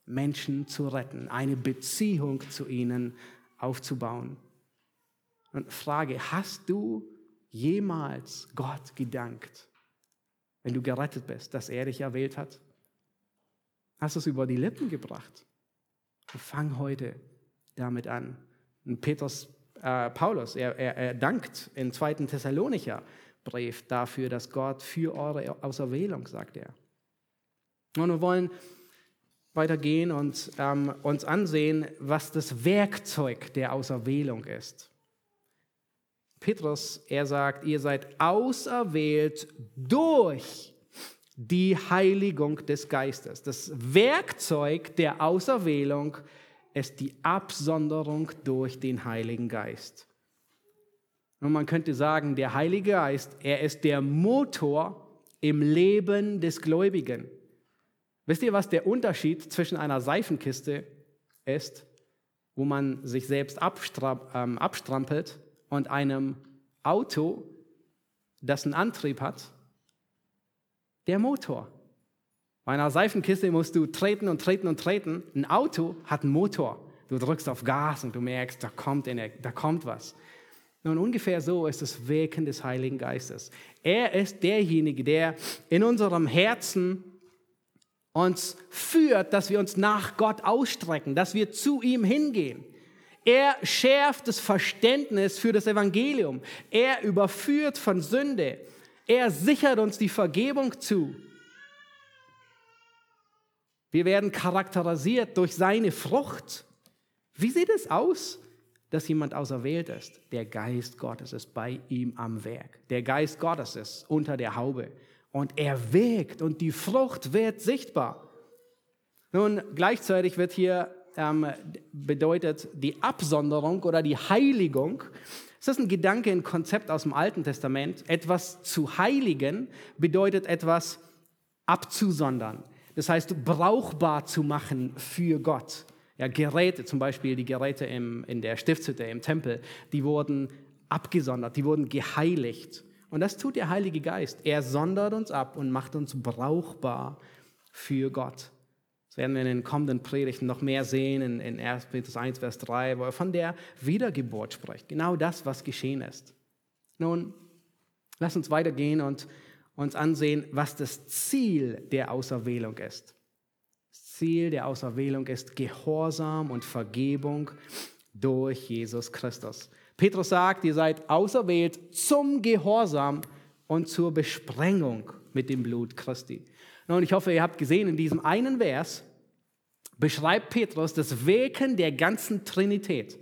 [0.05, 3.15] Menschen zu retten, eine Beziehung zu ihnen
[3.59, 4.37] aufzubauen.
[5.53, 7.03] Und Frage, hast du
[7.51, 9.67] jemals Gott gedankt,
[10.63, 12.61] wenn du gerettet bist, dass er dich erwählt hat?
[13.99, 15.47] Hast du es über die Lippen gebracht?
[16.39, 17.15] Fang heute
[17.75, 18.37] damit an.
[18.85, 19.49] Und Petrus,
[19.83, 23.03] äh, Paulus, er, er, er dankt im zweiten Thessalonicher
[23.45, 26.75] Brief dafür, dass Gott für eure Auserwählung, sagt er.
[27.97, 28.51] Und wir wollen
[29.55, 34.91] weitergehen und ähm, uns ansehen, was das Werkzeug der Auserwählung ist.
[36.41, 40.75] Petrus, er sagt, ihr seid auserwählt durch
[41.37, 43.43] die Heiligung des Geistes.
[43.43, 46.17] Das Werkzeug der Auserwählung
[46.73, 50.09] ist die Absonderung durch den Heiligen Geist.
[51.41, 55.07] Und man könnte sagen, der Heilige Geist, er ist der Motor
[55.41, 57.29] im Leben des Gläubigen.
[58.25, 60.85] Wisst ihr, was der Unterschied zwischen einer Seifenkiste
[61.45, 61.87] ist,
[62.57, 66.37] wo man sich selbst ähm, abstrampelt, und einem
[66.83, 67.43] Auto,
[68.41, 69.53] das einen Antrieb hat?
[71.07, 71.69] Der Motor.
[72.65, 75.23] Bei einer Seifenkiste musst du treten und treten und treten.
[75.35, 76.81] Ein Auto hat einen Motor.
[77.09, 80.17] Du drückst auf Gas und du merkst, da kommt, da kommt was.
[80.83, 83.51] Nun, ungefähr so ist das Wirken des Heiligen Geistes.
[83.83, 85.37] Er ist derjenige, der
[85.69, 87.05] in unserem Herzen
[88.13, 92.65] uns führt, dass wir uns nach Gott ausstrecken, dass wir zu ihm hingehen.
[93.25, 96.41] Er schärft das Verständnis für das Evangelium.
[96.71, 98.59] Er überführt von Sünde.
[99.07, 101.15] Er sichert uns die Vergebung zu.
[103.91, 106.65] Wir werden charakterisiert durch seine Frucht.
[107.35, 108.39] Wie sieht es aus,
[108.91, 110.21] dass jemand auserwählt ist?
[110.33, 112.81] Der Geist Gottes ist bei ihm am Werk.
[112.89, 114.91] Der Geist Gottes ist unter der Haube
[115.31, 118.29] und er wirkt und die Frucht wird sichtbar.
[119.33, 121.47] Nun, gleichzeitig wird hier ähm,
[121.93, 125.03] bedeutet die Absonderung oder die Heiligung.
[125.59, 128.09] Das ist ein Gedanke, ein Konzept aus dem Alten Testament.
[128.09, 131.01] Etwas zu heiligen bedeutet etwas
[131.67, 132.63] abzusondern.
[132.95, 135.87] Das heißt, brauchbar zu machen für Gott.
[136.19, 139.61] Ja, Geräte, zum Beispiel die Geräte im, in der Stiftshütte, im Tempel,
[139.93, 140.49] die wurden
[140.89, 142.85] abgesondert, die wurden geheiligt.
[143.11, 144.41] Und das tut der Heilige Geist.
[144.45, 147.19] Er sondert uns ab und macht uns brauchbar
[147.71, 148.51] für Gott.
[149.17, 151.87] Das werden wir in den kommenden Predigten noch mehr sehen, in, in 1.
[151.87, 154.91] Petrus 1, Vers 3, wo er von der Wiedergeburt spricht.
[154.91, 156.35] Genau das, was geschehen ist.
[156.99, 157.33] Nun,
[158.19, 159.27] lass uns weitergehen und
[159.75, 163.15] uns ansehen, was das Ziel der Auserwählung ist.
[163.91, 167.51] Das Ziel der Auserwählung ist Gehorsam und Vergebung
[168.13, 169.71] durch Jesus Christus.
[169.97, 173.23] Petrus sagt, ihr seid auserwählt zum Gehorsam
[173.67, 176.45] und zur Besprengung mit dem Blut Christi.
[176.87, 179.03] Und ich hoffe, ihr habt gesehen, in diesem einen Vers
[179.99, 183.19] beschreibt Petrus das Wirken der ganzen Trinität.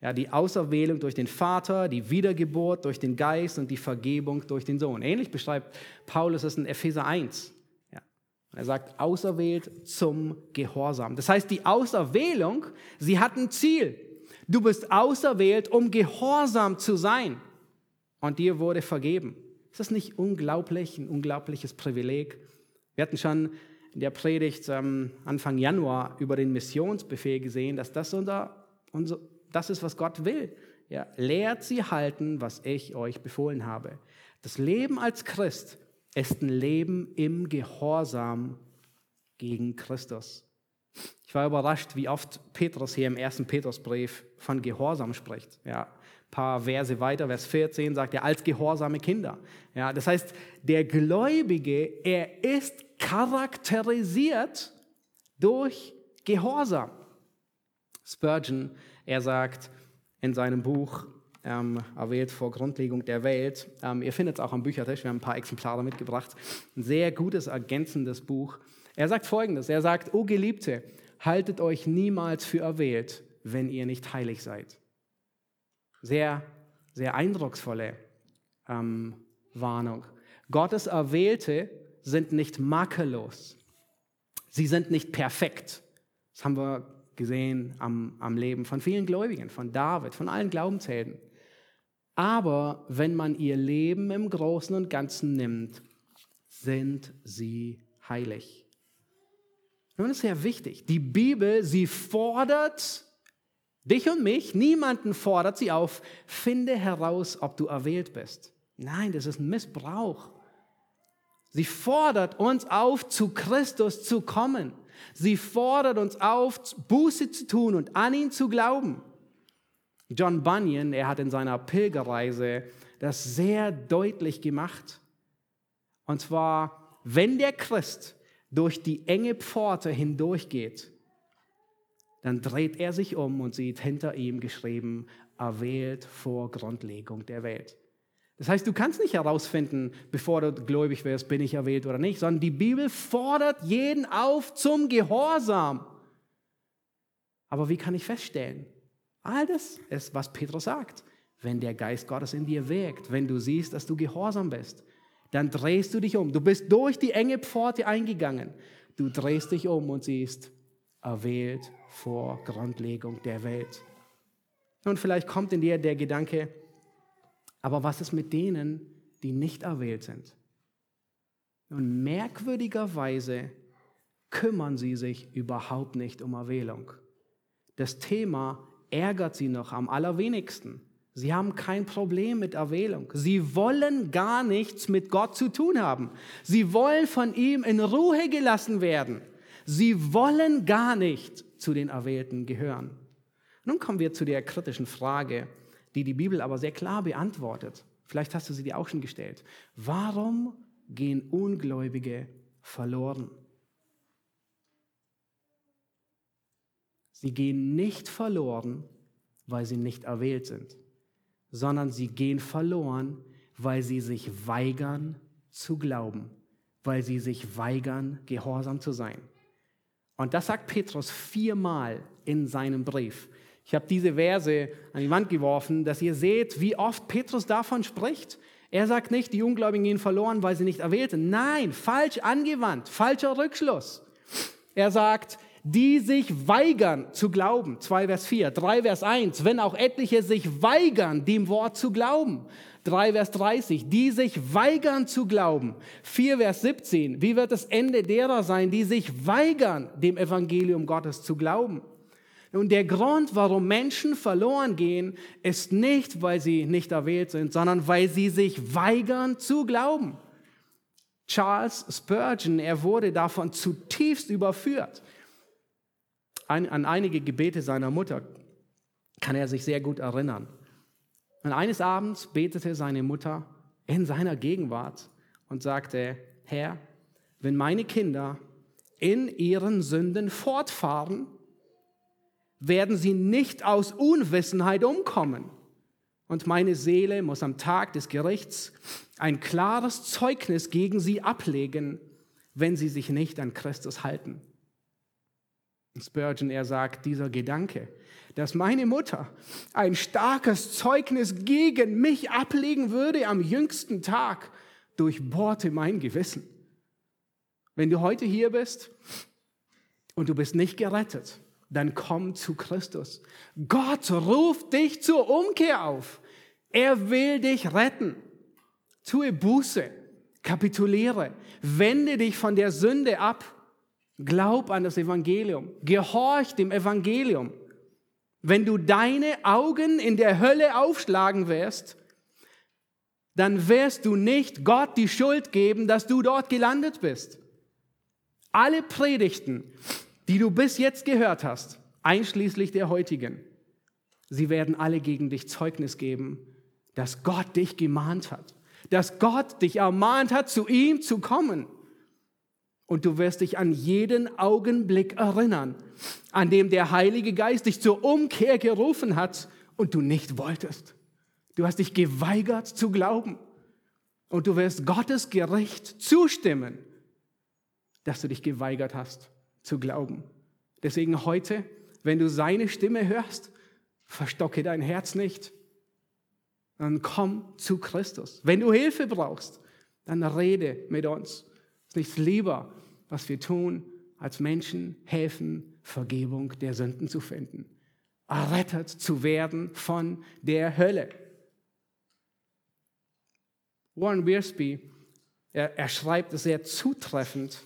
[0.00, 4.64] Ja, die Auserwählung durch den Vater, die Wiedergeburt durch den Geist und die Vergebung durch
[4.64, 5.00] den Sohn.
[5.00, 7.54] Ähnlich beschreibt Paulus es in Epheser 1.
[7.92, 8.02] Ja.
[8.56, 11.14] Er sagt, auserwählt zum Gehorsam.
[11.14, 12.66] Das heißt, die Auserwählung,
[12.98, 13.96] sie hat ein Ziel.
[14.48, 17.40] Du bist auserwählt, um gehorsam zu sein.
[18.20, 19.36] Und dir wurde vergeben.
[19.70, 22.38] Ist das nicht unglaublich, ein unglaubliches Privileg?
[22.96, 23.50] Wir hatten schon
[23.92, 29.18] in der Predigt ähm, Anfang Januar über den Missionsbefehl gesehen, dass das, unser, unser,
[29.52, 30.54] das ist, was Gott will.
[30.88, 33.98] Ja, lehrt sie halten, was ich euch befohlen habe.
[34.42, 35.78] Das Leben als Christ
[36.14, 38.58] ist ein Leben im Gehorsam
[39.38, 40.44] gegen Christus.
[41.26, 45.58] Ich war überrascht, wie oft Petrus hier im ersten Petrusbrief von Gehorsam spricht.
[45.64, 49.38] Ja, ein paar Verse weiter, Vers 14 sagt er, als gehorsame Kinder.
[49.74, 54.72] Ja, das heißt, der Gläubige, er ist charakterisiert
[55.38, 55.92] durch
[56.24, 56.90] Gehorsam.
[58.04, 58.70] Spurgeon,
[59.04, 59.70] er sagt
[60.20, 61.06] in seinem Buch,
[61.44, 65.16] ähm, erwählt vor Grundlegung der Welt, ähm, ihr findet es auch am Büchertisch, wir haben
[65.16, 66.36] ein paar Exemplare mitgebracht,
[66.76, 68.58] ein sehr gutes, ergänzendes Buch.
[68.94, 70.84] Er sagt folgendes, er sagt, O Geliebte,
[71.18, 74.78] haltet euch niemals für erwählt, wenn ihr nicht heilig seid.
[76.02, 76.42] Sehr,
[76.92, 77.96] sehr eindrucksvolle
[78.68, 79.16] ähm,
[79.54, 80.04] Warnung.
[80.50, 83.56] Gottes Erwählte sind nicht makellos.
[84.50, 85.82] Sie sind nicht perfekt.
[86.34, 86.86] Das haben wir
[87.16, 91.18] gesehen am, am Leben von vielen Gläubigen, von David, von allen Glaubenshelden.
[92.14, 95.82] Aber wenn man ihr Leben im Großen und Ganzen nimmt,
[96.48, 98.66] sind sie heilig.
[99.96, 100.84] Nun ist sehr wichtig.
[100.86, 103.06] Die Bibel, sie fordert
[103.84, 108.52] dich und mich, niemanden fordert sie auf, finde heraus, ob du erwählt bist.
[108.76, 110.31] Nein, das ist ein Missbrauch.
[111.52, 114.72] Sie fordert uns auf, zu Christus zu kommen.
[115.12, 119.02] Sie fordert uns auf, Buße zu tun und an ihn zu glauben.
[120.08, 122.64] John Bunyan, er hat in seiner Pilgerreise
[122.98, 125.00] das sehr deutlich gemacht.
[126.06, 128.16] Und zwar, wenn der Christ
[128.50, 130.90] durch die enge Pforte hindurchgeht,
[132.22, 135.06] dann dreht er sich um und sieht hinter ihm geschrieben,
[135.38, 137.76] erwählt vor Grundlegung der Welt.
[138.42, 142.18] Das heißt, du kannst nicht herausfinden, bevor du gläubig wirst, bin ich erwählt oder nicht,
[142.18, 145.86] sondern die Bibel fordert jeden auf zum Gehorsam.
[147.50, 148.66] Aber wie kann ich feststellen?
[149.22, 151.04] All das ist, was Petrus sagt.
[151.40, 154.82] Wenn der Geist Gottes in dir wirkt, wenn du siehst, dass du gehorsam bist,
[155.30, 156.32] dann drehst du dich um.
[156.32, 158.52] Du bist durch die enge Pforte eingegangen.
[158.96, 160.50] Du drehst dich um und siehst,
[161.00, 163.84] erwählt vor Grundlegung der Welt.
[164.84, 166.48] Und vielleicht kommt in dir der Gedanke,
[167.62, 168.80] aber was ist mit denen,
[169.22, 170.34] die nicht erwählt sind?
[171.70, 173.50] Und merkwürdigerweise
[174.30, 176.92] kümmern sie sich überhaupt nicht um Erwählung.
[177.76, 180.80] Das Thema ärgert sie noch am allerwenigsten.
[181.14, 183.10] Sie haben kein Problem mit Erwählung.
[183.14, 186.10] Sie wollen gar nichts mit Gott zu tun haben.
[186.42, 189.20] Sie wollen von ihm in Ruhe gelassen werden.
[189.66, 192.90] Sie wollen gar nicht zu den Erwählten gehören.
[193.64, 195.46] Nun kommen wir zu der kritischen Frage,
[195.94, 197.84] die die Bibel aber sehr klar beantwortet.
[198.04, 199.44] Vielleicht hast du sie dir auch schon gestellt.
[199.76, 200.54] Warum
[200.88, 202.28] gehen Ungläubige
[202.60, 203.30] verloren?
[207.12, 208.84] Sie gehen nicht verloren,
[209.46, 210.76] weil sie nicht erwählt sind,
[211.50, 213.18] sondern sie gehen verloren,
[213.58, 215.16] weil sie sich weigern
[215.50, 216.30] zu glauben,
[216.82, 219.20] weil sie sich weigern, gehorsam zu sein.
[220.16, 223.28] Und das sagt Petrus viermal in seinem Brief.
[223.64, 227.84] Ich habe diese Verse an die Wand geworfen, dass ihr seht, wie oft Petrus davon
[227.84, 228.38] spricht.
[228.70, 231.30] Er sagt nicht, die Ungläubigen gehen verloren, weil sie nicht erwählt sind.
[231.30, 234.02] Nein, falsch angewandt, falscher Rückschluss.
[234.74, 237.76] Er sagt, die sich weigern zu glauben.
[237.78, 242.46] 2 Vers 4, 3 Vers 1, wenn auch etliche sich weigern, dem Wort zu glauben.
[242.84, 245.76] 3 Vers 30, die sich weigern zu glauben.
[246.02, 251.22] 4 Vers 17, wie wird das Ende derer sein, die sich weigern, dem Evangelium Gottes
[251.22, 251.82] zu glauben?
[252.52, 257.88] Und der Grund, warum Menschen verloren gehen, ist nicht, weil sie nicht erwählt sind, sondern
[257.88, 260.18] weil sie sich weigern zu glauben.
[261.26, 265.02] Charles Spurgeon, er wurde davon zutiefst überführt.
[266.46, 268.22] Ein, an einige Gebete seiner Mutter
[269.20, 270.46] kann er sich sehr gut erinnern.
[271.42, 273.46] Und eines Abends betete seine Mutter
[273.86, 275.08] in seiner Gegenwart
[275.48, 276.76] und sagte, Herr,
[277.40, 278.38] wenn meine Kinder
[278.98, 281.26] in ihren Sünden fortfahren,
[282.64, 285.50] werden sie nicht aus Unwissenheit umkommen.
[286.28, 288.72] Und meine Seele muss am Tag des Gerichts
[289.18, 292.00] ein klares Zeugnis gegen sie ablegen,
[292.54, 294.40] wenn sie sich nicht an Christus halten.
[296.00, 297.88] Spurgeon, er sagt, dieser Gedanke,
[298.36, 299.28] dass meine Mutter
[299.74, 304.50] ein starkes Zeugnis gegen mich ablegen würde am jüngsten Tag,
[304.96, 306.48] durchbohrte mein Gewissen.
[307.74, 308.90] Wenn du heute hier bist
[310.14, 311.40] und du bist nicht gerettet,
[311.72, 313.22] dann komm zu Christus.
[313.68, 316.20] Gott ruft dich zur Umkehr auf.
[316.70, 318.16] Er will dich retten.
[319.04, 319.90] Tue Buße,
[320.42, 323.44] kapituliere, wende dich von der Sünde ab,
[324.18, 327.52] glaub an das Evangelium, gehorch dem Evangelium.
[328.42, 331.96] Wenn du deine Augen in der Hölle aufschlagen wirst,
[333.34, 337.38] dann wirst du nicht Gott die Schuld geben, dass du dort gelandet bist.
[338.50, 339.72] Alle Predigten,
[340.32, 343.38] die du bis jetzt gehört hast, einschließlich der heutigen,
[344.30, 346.38] sie werden alle gegen dich Zeugnis geben,
[346.94, 348.54] dass Gott dich gemahnt hat,
[348.88, 351.66] dass Gott dich ermahnt hat, zu ihm zu kommen.
[352.86, 355.74] Und du wirst dich an jeden Augenblick erinnern,
[356.30, 360.94] an dem der Heilige Geist dich zur Umkehr gerufen hat und du nicht wolltest.
[361.56, 363.38] Du hast dich geweigert zu glauben.
[364.30, 366.78] Und du wirst Gottes Gericht zustimmen,
[368.04, 369.31] dass du dich geweigert hast
[369.62, 370.24] zu glauben.
[370.82, 371.64] Deswegen heute,
[372.02, 373.50] wenn du seine Stimme hörst,
[374.04, 375.52] verstocke dein Herz nicht.
[376.78, 378.40] Dann komm zu Christus.
[378.44, 379.60] Wenn du Hilfe brauchst,
[380.04, 381.44] dann rede mit uns.
[381.84, 382.72] Es ist nichts lieber,
[383.08, 383.84] was wir tun,
[384.18, 387.66] als Menschen helfen, Vergebung der Sünden zu finden.
[388.28, 391.08] Errettet zu werden von der Hölle.
[393.94, 394.80] Warren Wiersbe,
[395.52, 397.62] er, er schreibt es sehr zutreffend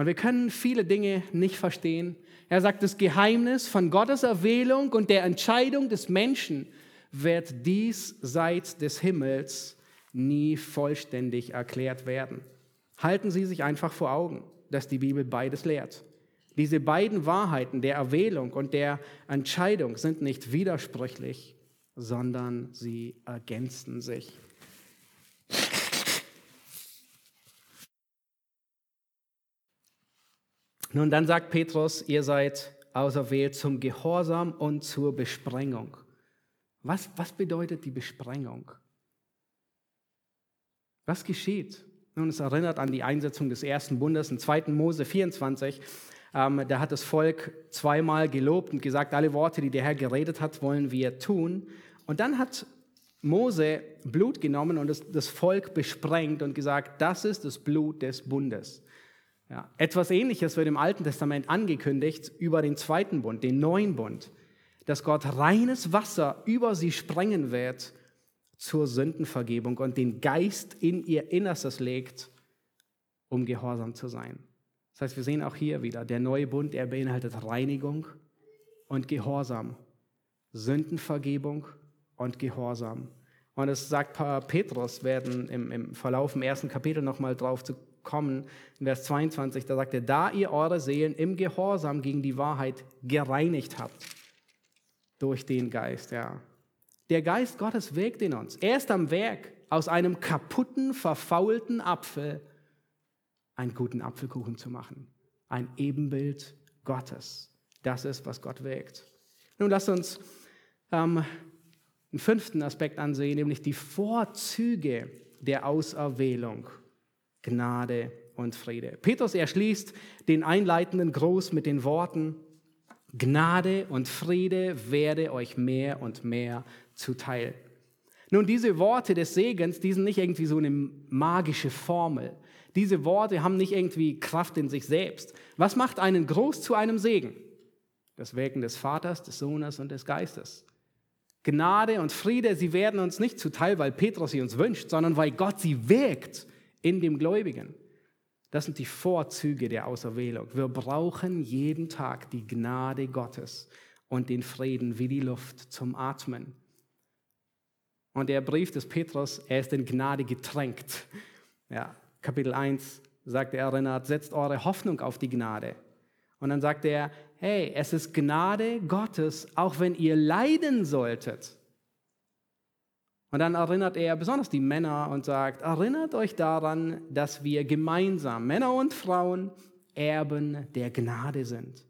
[0.00, 2.16] und wir können viele Dinge nicht verstehen.
[2.48, 6.68] Er sagt, das Geheimnis von Gottes Erwählung und der Entscheidung des Menschen
[7.12, 9.76] wird dies seit des Himmels
[10.14, 12.40] nie vollständig erklärt werden.
[12.96, 16.02] Halten Sie sich einfach vor Augen, dass die Bibel beides lehrt.
[16.56, 21.56] Diese beiden Wahrheiten der Erwählung und der Entscheidung sind nicht widersprüchlich,
[21.94, 24.32] sondern sie ergänzen sich.
[30.92, 35.96] Nun, dann sagt Petrus, ihr seid auserwählt zum Gehorsam und zur Besprengung.
[36.82, 38.72] Was, was bedeutet die Besprengung?
[41.06, 41.84] Was geschieht?
[42.16, 44.64] Nun, es erinnert an die Einsetzung des ersten Bundes in 2.
[44.68, 45.80] Mose 24.
[46.34, 50.40] Ähm, da hat das Volk zweimal gelobt und gesagt, alle Worte, die der Herr geredet
[50.40, 51.68] hat, wollen wir tun.
[52.06, 52.66] Und dann hat
[53.22, 58.22] Mose Blut genommen und das, das Volk besprengt und gesagt, das ist das Blut des
[58.22, 58.82] Bundes.
[59.50, 64.30] Ja, etwas Ähnliches wird im Alten Testament angekündigt über den zweiten Bund, den neuen Bund,
[64.86, 67.92] dass Gott reines Wasser über sie sprengen wird
[68.56, 72.30] zur Sündenvergebung und den Geist in ihr Innerstes legt,
[73.28, 74.38] um gehorsam zu sein.
[74.92, 78.06] Das heißt, wir sehen auch hier wieder, der neue Bund, er beinhaltet Reinigung
[78.86, 79.74] und Gehorsam,
[80.52, 81.66] Sündenvergebung
[82.16, 83.08] und Gehorsam.
[83.54, 88.46] Und es sagt Petrus, werden im, im Verlauf im ersten Kapitel nochmal drauf zu kommen,
[88.78, 92.84] in Vers 22, da sagt er, da ihr eure Seelen im Gehorsam gegen die Wahrheit
[93.02, 94.06] gereinigt habt,
[95.18, 96.40] durch den Geist, ja.
[97.10, 98.56] Der Geist Gottes wirkt in uns.
[98.56, 102.40] Er ist am Werk, aus einem kaputten, verfaulten Apfel
[103.54, 105.06] einen guten Apfelkuchen zu machen.
[105.48, 107.52] Ein Ebenbild Gottes.
[107.82, 109.06] Das ist, was Gott wirkt.
[109.58, 110.18] Nun lasst uns
[110.92, 111.24] ähm,
[112.12, 116.68] einen fünften Aspekt ansehen, nämlich die Vorzüge der Auserwählung.
[117.42, 118.98] Gnade und Friede.
[119.00, 119.92] Petrus erschließt
[120.28, 122.36] den einleitenden Gruß mit den Worten,
[123.16, 126.64] Gnade und Friede werde euch mehr und mehr
[126.94, 127.54] zuteil.
[128.30, 132.32] Nun, diese Worte des Segens, die sind nicht irgendwie so eine magische Formel.
[132.76, 135.34] Diese Worte haben nicht irgendwie Kraft in sich selbst.
[135.56, 137.34] Was macht einen Gruß zu einem Segen?
[138.16, 140.64] Das Wirken des Vaters, des Sohnes und des Geistes.
[141.42, 145.32] Gnade und Friede, sie werden uns nicht zuteil, weil Petrus sie uns wünscht, sondern weil
[145.32, 146.46] Gott sie wirkt
[146.82, 147.74] in dem Gläubigen.
[148.50, 150.48] Das sind die Vorzüge der Auserwählung.
[150.54, 153.68] Wir brauchen jeden Tag die Gnade Gottes
[154.08, 156.52] und den Frieden wie die Luft zum Atmen.
[158.12, 161.06] Und der Brief des Petrus, er ist in Gnade getränkt.
[161.68, 165.76] Ja, Kapitel 1 sagt er, erinnert, setzt eure Hoffnung auf die Gnade.
[166.40, 171.56] Und dann sagt er, hey, es ist Gnade Gottes, auch wenn ihr leiden solltet.
[173.30, 178.46] Und dann erinnert er besonders die Männer und sagt, erinnert euch daran, dass wir gemeinsam,
[178.46, 179.52] Männer und Frauen,
[179.94, 181.84] Erben der Gnade sind.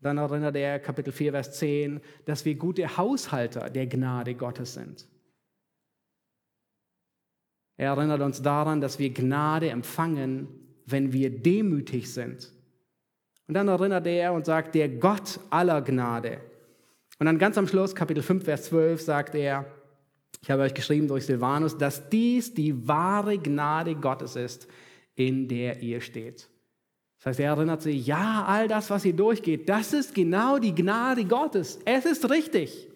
[0.00, 5.06] Dann erinnert er Kapitel 4, Vers 10, dass wir gute Haushalter der Gnade Gottes sind.
[7.76, 10.48] Er erinnert uns daran, dass wir Gnade empfangen,
[10.86, 12.52] wenn wir demütig sind.
[13.48, 16.40] Und dann erinnert er und sagt, der Gott aller Gnade.
[17.18, 19.66] Und dann ganz am Schluss, Kapitel 5, Vers 12, sagt er,
[20.42, 24.68] ich habe euch geschrieben durch Silvanus, dass dies die wahre Gnade Gottes ist,
[25.14, 26.48] in der ihr steht.
[27.18, 30.74] Das heißt, er erinnert sich, ja, all das, was ihr durchgeht, das ist genau die
[30.74, 31.78] Gnade Gottes.
[31.84, 32.88] Es ist richtig.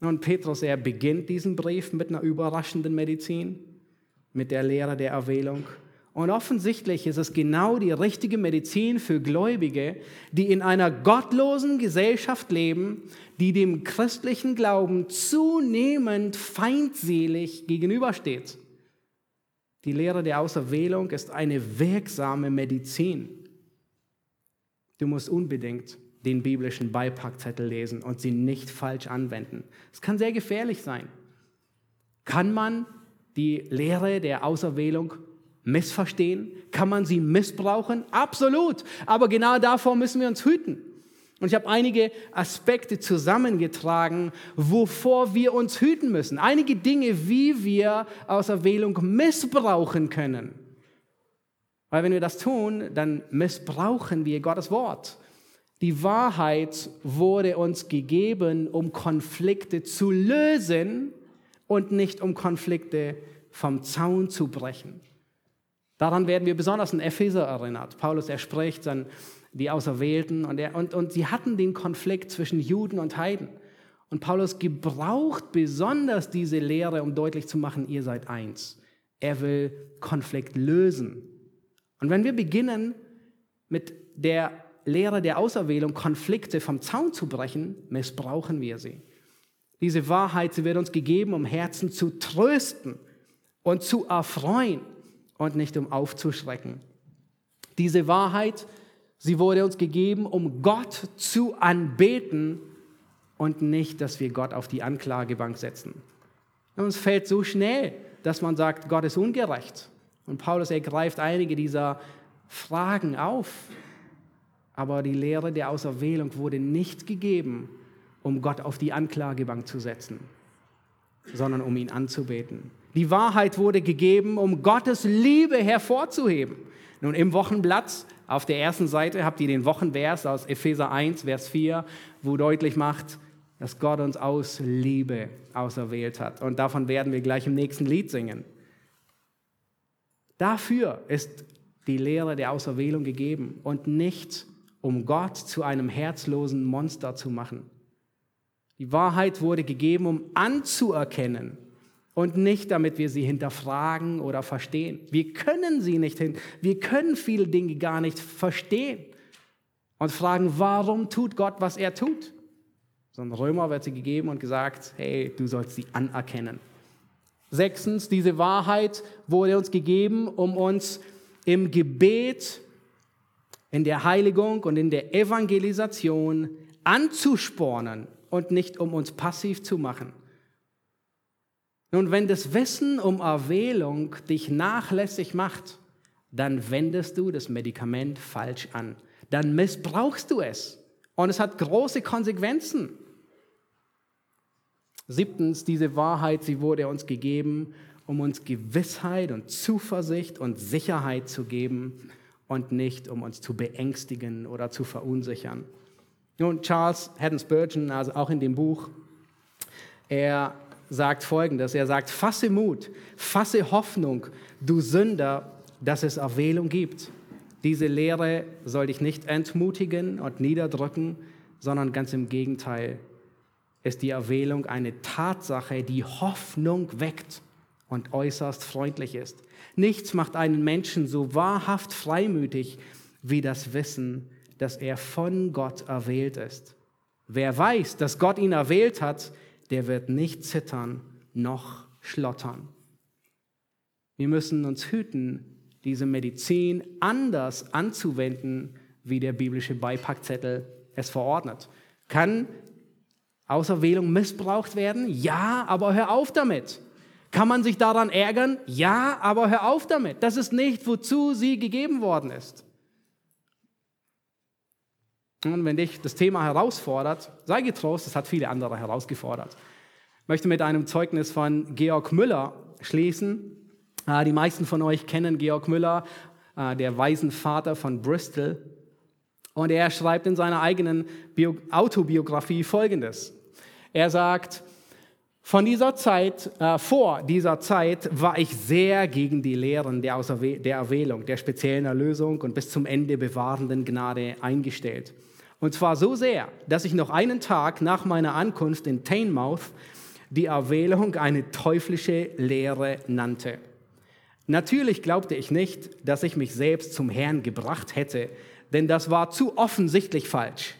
[0.00, 3.60] Und Petrus, er beginnt diesen Brief mit einer überraschenden Medizin,
[4.32, 5.64] mit der Lehre der Erwählung.
[6.14, 9.96] Und offensichtlich ist es genau die richtige Medizin für Gläubige,
[10.30, 13.02] die in einer gottlosen Gesellschaft leben,
[13.40, 18.58] die dem christlichen Glauben zunehmend feindselig gegenübersteht.
[19.84, 23.28] Die Lehre der Auserwählung ist eine wirksame Medizin.
[24.98, 29.64] Du musst unbedingt den biblischen Beipackzettel lesen und sie nicht falsch anwenden.
[29.92, 31.08] Es kann sehr gefährlich sein.
[32.24, 32.86] Kann man
[33.34, 35.14] die Lehre der Auserwählung
[35.64, 36.52] missverstehen?
[36.70, 38.04] Kann man sie missbrauchen?
[38.10, 38.84] Absolut.
[39.06, 40.78] Aber genau davor müssen wir uns hüten.
[41.40, 46.38] Und ich habe einige Aspekte zusammengetragen, wovor wir uns hüten müssen.
[46.38, 50.54] Einige Dinge, wie wir Auserwählung missbrauchen können.
[51.90, 55.18] Weil wenn wir das tun, dann missbrauchen wir Gottes Wort.
[55.80, 61.12] Die Wahrheit wurde uns gegeben, um Konflikte zu lösen
[61.66, 63.16] und nicht um Konflikte
[63.50, 65.00] vom Zaun zu brechen.
[65.98, 67.98] Daran werden wir besonders in Epheser erinnert.
[67.98, 69.06] Paulus, er spricht dann
[69.52, 73.48] die Auserwählten und, er, und, und sie hatten den Konflikt zwischen Juden und Heiden.
[74.10, 78.80] Und Paulus gebraucht besonders diese Lehre, um deutlich zu machen, ihr seid eins.
[79.20, 81.22] Er will Konflikt lösen.
[82.00, 82.94] Und wenn wir beginnen,
[83.68, 84.52] mit der
[84.84, 89.00] Lehre der Auserwählung Konflikte vom Zaun zu brechen, missbrauchen wir sie.
[89.80, 92.98] Diese Wahrheit, sie wird uns gegeben, um Herzen zu trösten
[93.62, 94.80] und zu erfreuen
[95.38, 96.80] und nicht um aufzuschrecken.
[97.78, 98.66] Diese Wahrheit,
[99.18, 102.60] sie wurde uns gegeben, um Gott zu anbeten
[103.36, 105.94] und nicht, dass wir Gott auf die Anklagebank setzen.
[106.76, 109.90] Und es fällt so schnell, dass man sagt, Gott ist ungerecht.
[110.26, 112.00] Und Paulus ergreift einige dieser
[112.48, 113.68] Fragen auf.
[114.74, 117.68] Aber die Lehre der Auserwählung wurde nicht gegeben,
[118.22, 120.18] um Gott auf die Anklagebank zu setzen,
[121.32, 122.70] sondern um ihn anzubeten.
[122.94, 126.56] Die Wahrheit wurde gegeben, um Gottes Liebe hervorzuheben.
[127.00, 131.48] Nun, im Wochenblatt auf der ersten Seite habt ihr den Wochenvers aus Epheser 1, Vers
[131.48, 131.84] 4,
[132.22, 133.18] wo deutlich macht,
[133.58, 136.40] dass Gott uns aus Liebe auserwählt hat.
[136.40, 138.44] Und davon werden wir gleich im nächsten Lied singen.
[140.38, 141.44] Dafür ist
[141.86, 144.46] die Lehre der Auserwählung gegeben und nicht,
[144.80, 147.70] um Gott zu einem herzlosen Monster zu machen.
[148.78, 151.58] Die Wahrheit wurde gegeben, um anzuerkennen
[152.14, 155.00] und nicht, damit wir sie hinterfragen oder verstehen.
[155.10, 159.04] Wir können sie nicht hin, wir können viele Dinge gar nicht verstehen
[159.98, 162.32] und fragen, warum tut Gott, was er tut?
[163.12, 166.58] So ein Römer wird sie gegeben und gesagt, hey, du sollst sie anerkennen.
[167.50, 171.00] Sechstens, diese Wahrheit wurde uns gegeben, um uns
[171.44, 172.60] im Gebet,
[173.70, 176.48] in der Heiligung und in der Evangelisation
[176.84, 180.12] anzuspornen und nicht um uns passiv zu machen.
[181.94, 185.78] Nun, wenn das Wissen um Erwählung dich nachlässig macht,
[186.32, 188.96] dann wendest du das Medikament falsch an.
[189.30, 190.82] Dann missbrauchst du es.
[191.14, 192.98] Und es hat große Konsequenzen.
[195.06, 197.74] Siebtens, diese Wahrheit, sie wurde uns gegeben,
[198.06, 202.10] um uns Gewissheit und Zuversicht und Sicherheit zu geben
[202.48, 205.64] und nicht um uns zu beängstigen oder zu verunsichern.
[206.40, 208.90] Nun, Charles Haddon Spurgeon, also auch in dem Buch,
[210.08, 210.54] er
[210.90, 214.26] sagt Folgendes, er sagt, fasse Mut, fasse Hoffnung,
[214.60, 217.10] du Sünder, dass es Erwählung gibt.
[217.62, 221.16] Diese Lehre soll dich nicht entmutigen und niederdrücken,
[221.58, 222.98] sondern ganz im Gegenteil
[223.82, 227.42] ist die Erwählung eine Tatsache, die Hoffnung weckt
[227.88, 229.42] und äußerst freundlich ist.
[229.76, 232.78] Nichts macht einen Menschen so wahrhaft freimütig
[233.22, 234.28] wie das Wissen,
[234.58, 236.74] dass er von Gott erwählt ist.
[237.26, 239.32] Wer weiß, dass Gott ihn erwählt hat,
[239.70, 241.00] der wird nicht zittern
[241.32, 242.68] noch schlottern.
[244.16, 245.44] Wir müssen uns hüten,
[245.84, 251.68] diese Medizin anders anzuwenden, wie der biblische Beipackzettel es verordnet.
[252.08, 252.48] Kann
[253.46, 255.08] Auserwählung missbraucht werden?
[255.08, 256.80] Ja, aber hör auf damit.
[257.30, 258.58] Kann man sich daran ärgern?
[258.66, 260.22] Ja, aber hör auf damit.
[260.22, 262.64] Das ist nicht, wozu sie gegeben worden ist.
[265.52, 269.56] Und wenn dich das Thema herausfordert, sei getrost, es hat viele andere herausgefordert.
[270.22, 273.56] Ich möchte mit einem Zeugnis von Georg Müller schließen.
[274.06, 276.04] Ah, die meisten von euch kennen Georg Müller,
[276.54, 278.56] ah, der Waisenvater von Bristol.
[279.52, 283.34] Und er schreibt in seiner eigenen Bio Autobiografie Folgendes.
[283.92, 284.62] Er sagt,
[285.46, 290.76] von dieser Zeit, äh, vor dieser Zeit war ich sehr gegen die Lehren der, der
[290.76, 295.12] Erwählung, der speziellen Erlösung und bis zum Ende bewahrenden Gnade eingestellt.
[295.64, 299.72] Und zwar so sehr, dass ich noch einen Tag nach meiner Ankunft in Teignmouth
[300.28, 303.56] die Erwählung eine teuflische Lehre nannte.
[304.46, 308.28] Natürlich glaubte ich nicht, dass ich mich selbst zum Herrn gebracht hätte,
[308.74, 310.74] denn das war zu offensichtlich falsch.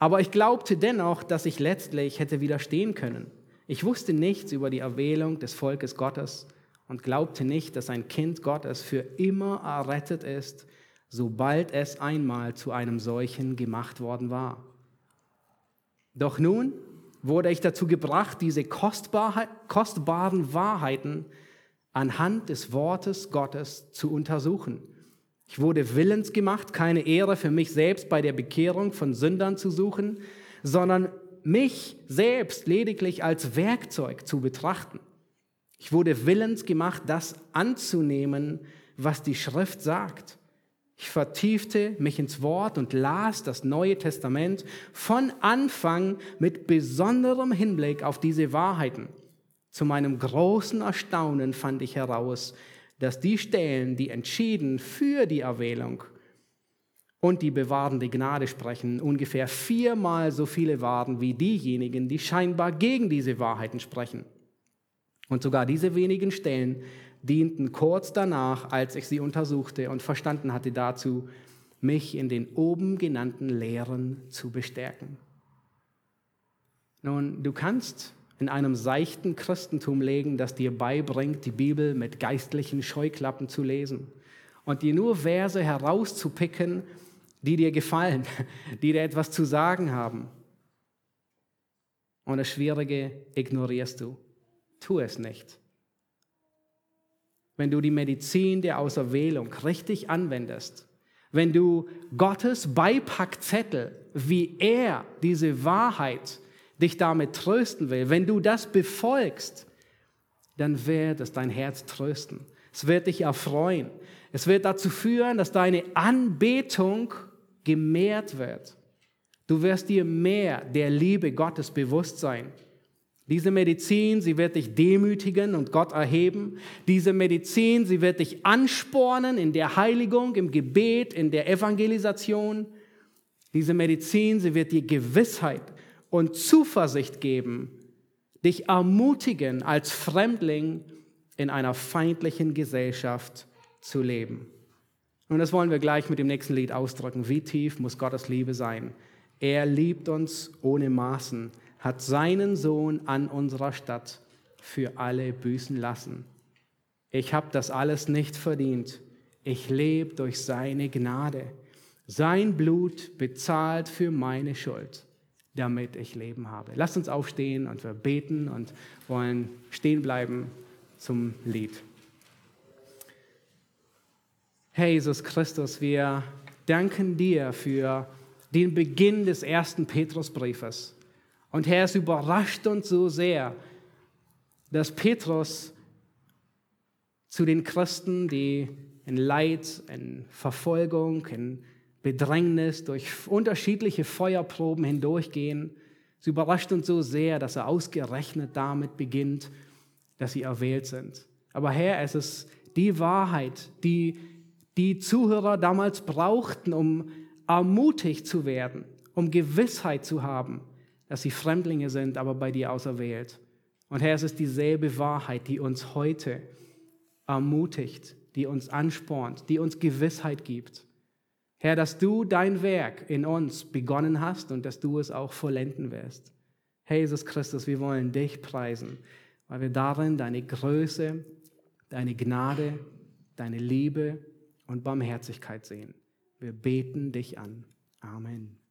[0.00, 3.30] Aber ich glaubte dennoch, dass ich letztlich hätte widerstehen können.
[3.68, 6.48] Ich wusste nichts über die Erwählung des Volkes Gottes
[6.88, 10.66] und glaubte nicht, dass ein Kind Gottes für immer errettet ist,
[11.12, 14.64] sobald es einmal zu einem solchen gemacht worden war.
[16.14, 16.72] Doch nun
[17.22, 19.48] wurde ich dazu gebracht, diese kostbaren
[20.52, 21.26] Wahrheiten
[21.92, 24.82] anhand des Wortes Gottes zu untersuchen
[25.52, 29.70] ich wurde willens gemacht, keine Ehre für mich selbst bei der Bekehrung von Sündern zu
[29.70, 30.20] suchen,
[30.62, 34.98] sondern mich selbst lediglich als Werkzeug zu betrachten.
[35.78, 38.60] Ich wurde willens gemacht, das anzunehmen,
[38.96, 40.38] was die Schrift sagt.
[41.02, 48.04] Ich vertiefte mich ins Wort und las das Neue Testament von Anfang mit besonderem Hinblick
[48.04, 49.08] auf diese Wahrheiten.
[49.72, 52.54] Zu meinem großen Erstaunen fand ich heraus,
[53.00, 56.04] dass die Stellen, die entschieden für die Erwählung
[57.18, 63.10] und die bewahrende Gnade sprechen, ungefähr viermal so viele waren wie diejenigen, die scheinbar gegen
[63.10, 64.24] diese Wahrheiten sprechen.
[65.28, 66.84] Und sogar diese wenigen Stellen
[67.22, 71.28] dienten kurz danach, als ich sie untersuchte und verstanden hatte dazu,
[71.80, 75.16] mich in den oben genannten Lehren zu bestärken.
[77.02, 82.82] Nun, du kannst in einem seichten Christentum legen, das dir beibringt, die Bibel mit geistlichen
[82.82, 84.08] Scheuklappen zu lesen
[84.64, 86.82] und dir nur Verse herauszupicken,
[87.42, 88.22] die dir gefallen,
[88.82, 90.28] die dir etwas zu sagen haben.
[92.24, 94.16] Und das Schwierige ignorierst du.
[94.78, 95.58] Tu es nicht.
[97.62, 100.84] Wenn du die Medizin der Auserwählung richtig anwendest,
[101.30, 101.88] wenn du
[102.18, 106.40] Gottes Beipackzettel, wie er diese Wahrheit
[106.78, 109.68] dich damit trösten will, wenn du das befolgst,
[110.56, 112.40] dann wird es dein Herz trösten.
[112.72, 113.90] Es wird dich erfreuen.
[114.32, 117.14] Es wird dazu führen, dass deine Anbetung
[117.62, 118.76] gemehrt wird.
[119.46, 122.50] Du wirst dir mehr der Liebe Gottes bewusst sein.
[123.26, 126.58] Diese Medizin, sie wird dich demütigen und Gott erheben.
[126.88, 132.66] Diese Medizin, sie wird dich anspornen in der Heiligung, im Gebet, in der Evangelisation.
[133.54, 135.62] Diese Medizin, sie wird dir Gewissheit
[136.10, 137.70] und Zuversicht geben,
[138.44, 140.84] dich ermutigen, als Fremdling
[141.36, 143.46] in einer feindlichen Gesellschaft
[143.80, 144.46] zu leben.
[145.28, 147.28] Und das wollen wir gleich mit dem nächsten Lied ausdrücken.
[147.28, 148.94] Wie tief muss Gottes Liebe sein?
[149.38, 151.50] Er liebt uns ohne Maßen,
[151.82, 154.20] hat seinen Sohn an unserer Stadt
[154.62, 156.24] für alle büßen lassen.
[157.10, 159.00] Ich habe das alles nicht verdient.
[159.44, 161.44] Ich lebe durch seine Gnade.
[162.06, 165.04] Sein Blut bezahlt für meine Schuld,
[165.54, 166.72] damit ich Leben habe.
[166.76, 168.72] Lasst uns aufstehen und wir beten und
[169.08, 170.50] wollen stehen bleiben
[170.98, 171.82] zum Lied.
[174.70, 176.22] Herr Jesus Christus, wir
[176.66, 178.06] danken dir für
[178.54, 180.94] den Beginn des ersten Petrusbriefes.
[181.52, 183.54] Und Herr, es überrascht uns so sehr,
[184.70, 185.72] dass Petrus
[187.28, 188.68] zu den Christen, die
[189.04, 191.62] in Leid, in Verfolgung, in
[192.02, 195.70] Bedrängnis durch unterschiedliche Feuerproben hindurchgehen,
[196.20, 199.50] es überrascht uns so sehr, dass er ausgerechnet damit beginnt,
[200.18, 201.26] dass sie erwählt sind.
[201.52, 204.18] Aber Herr, es ist die Wahrheit, die
[204.76, 207.10] die Zuhörer damals brauchten, um
[207.46, 208.84] ermutigt zu werden,
[209.14, 210.60] um Gewissheit zu haben,
[211.12, 213.38] dass sie Fremdlinge sind, aber bei dir auserwählt.
[213.90, 216.40] Und Herr, es ist dieselbe Wahrheit, die uns heute
[217.26, 220.86] ermutigt, die uns anspornt, die uns Gewissheit gibt.
[221.58, 225.90] Herr, dass du dein Werk in uns begonnen hast und dass du es auch vollenden
[225.90, 226.32] wirst.
[226.84, 228.96] Herr Jesus Christus, wir wollen dich preisen,
[229.48, 231.26] weil wir darin deine Größe,
[231.90, 232.78] deine Gnade,
[233.36, 234.18] deine Liebe
[234.66, 235.92] und Barmherzigkeit sehen.
[236.40, 237.66] Wir beten dich an.
[238.00, 238.61] Amen.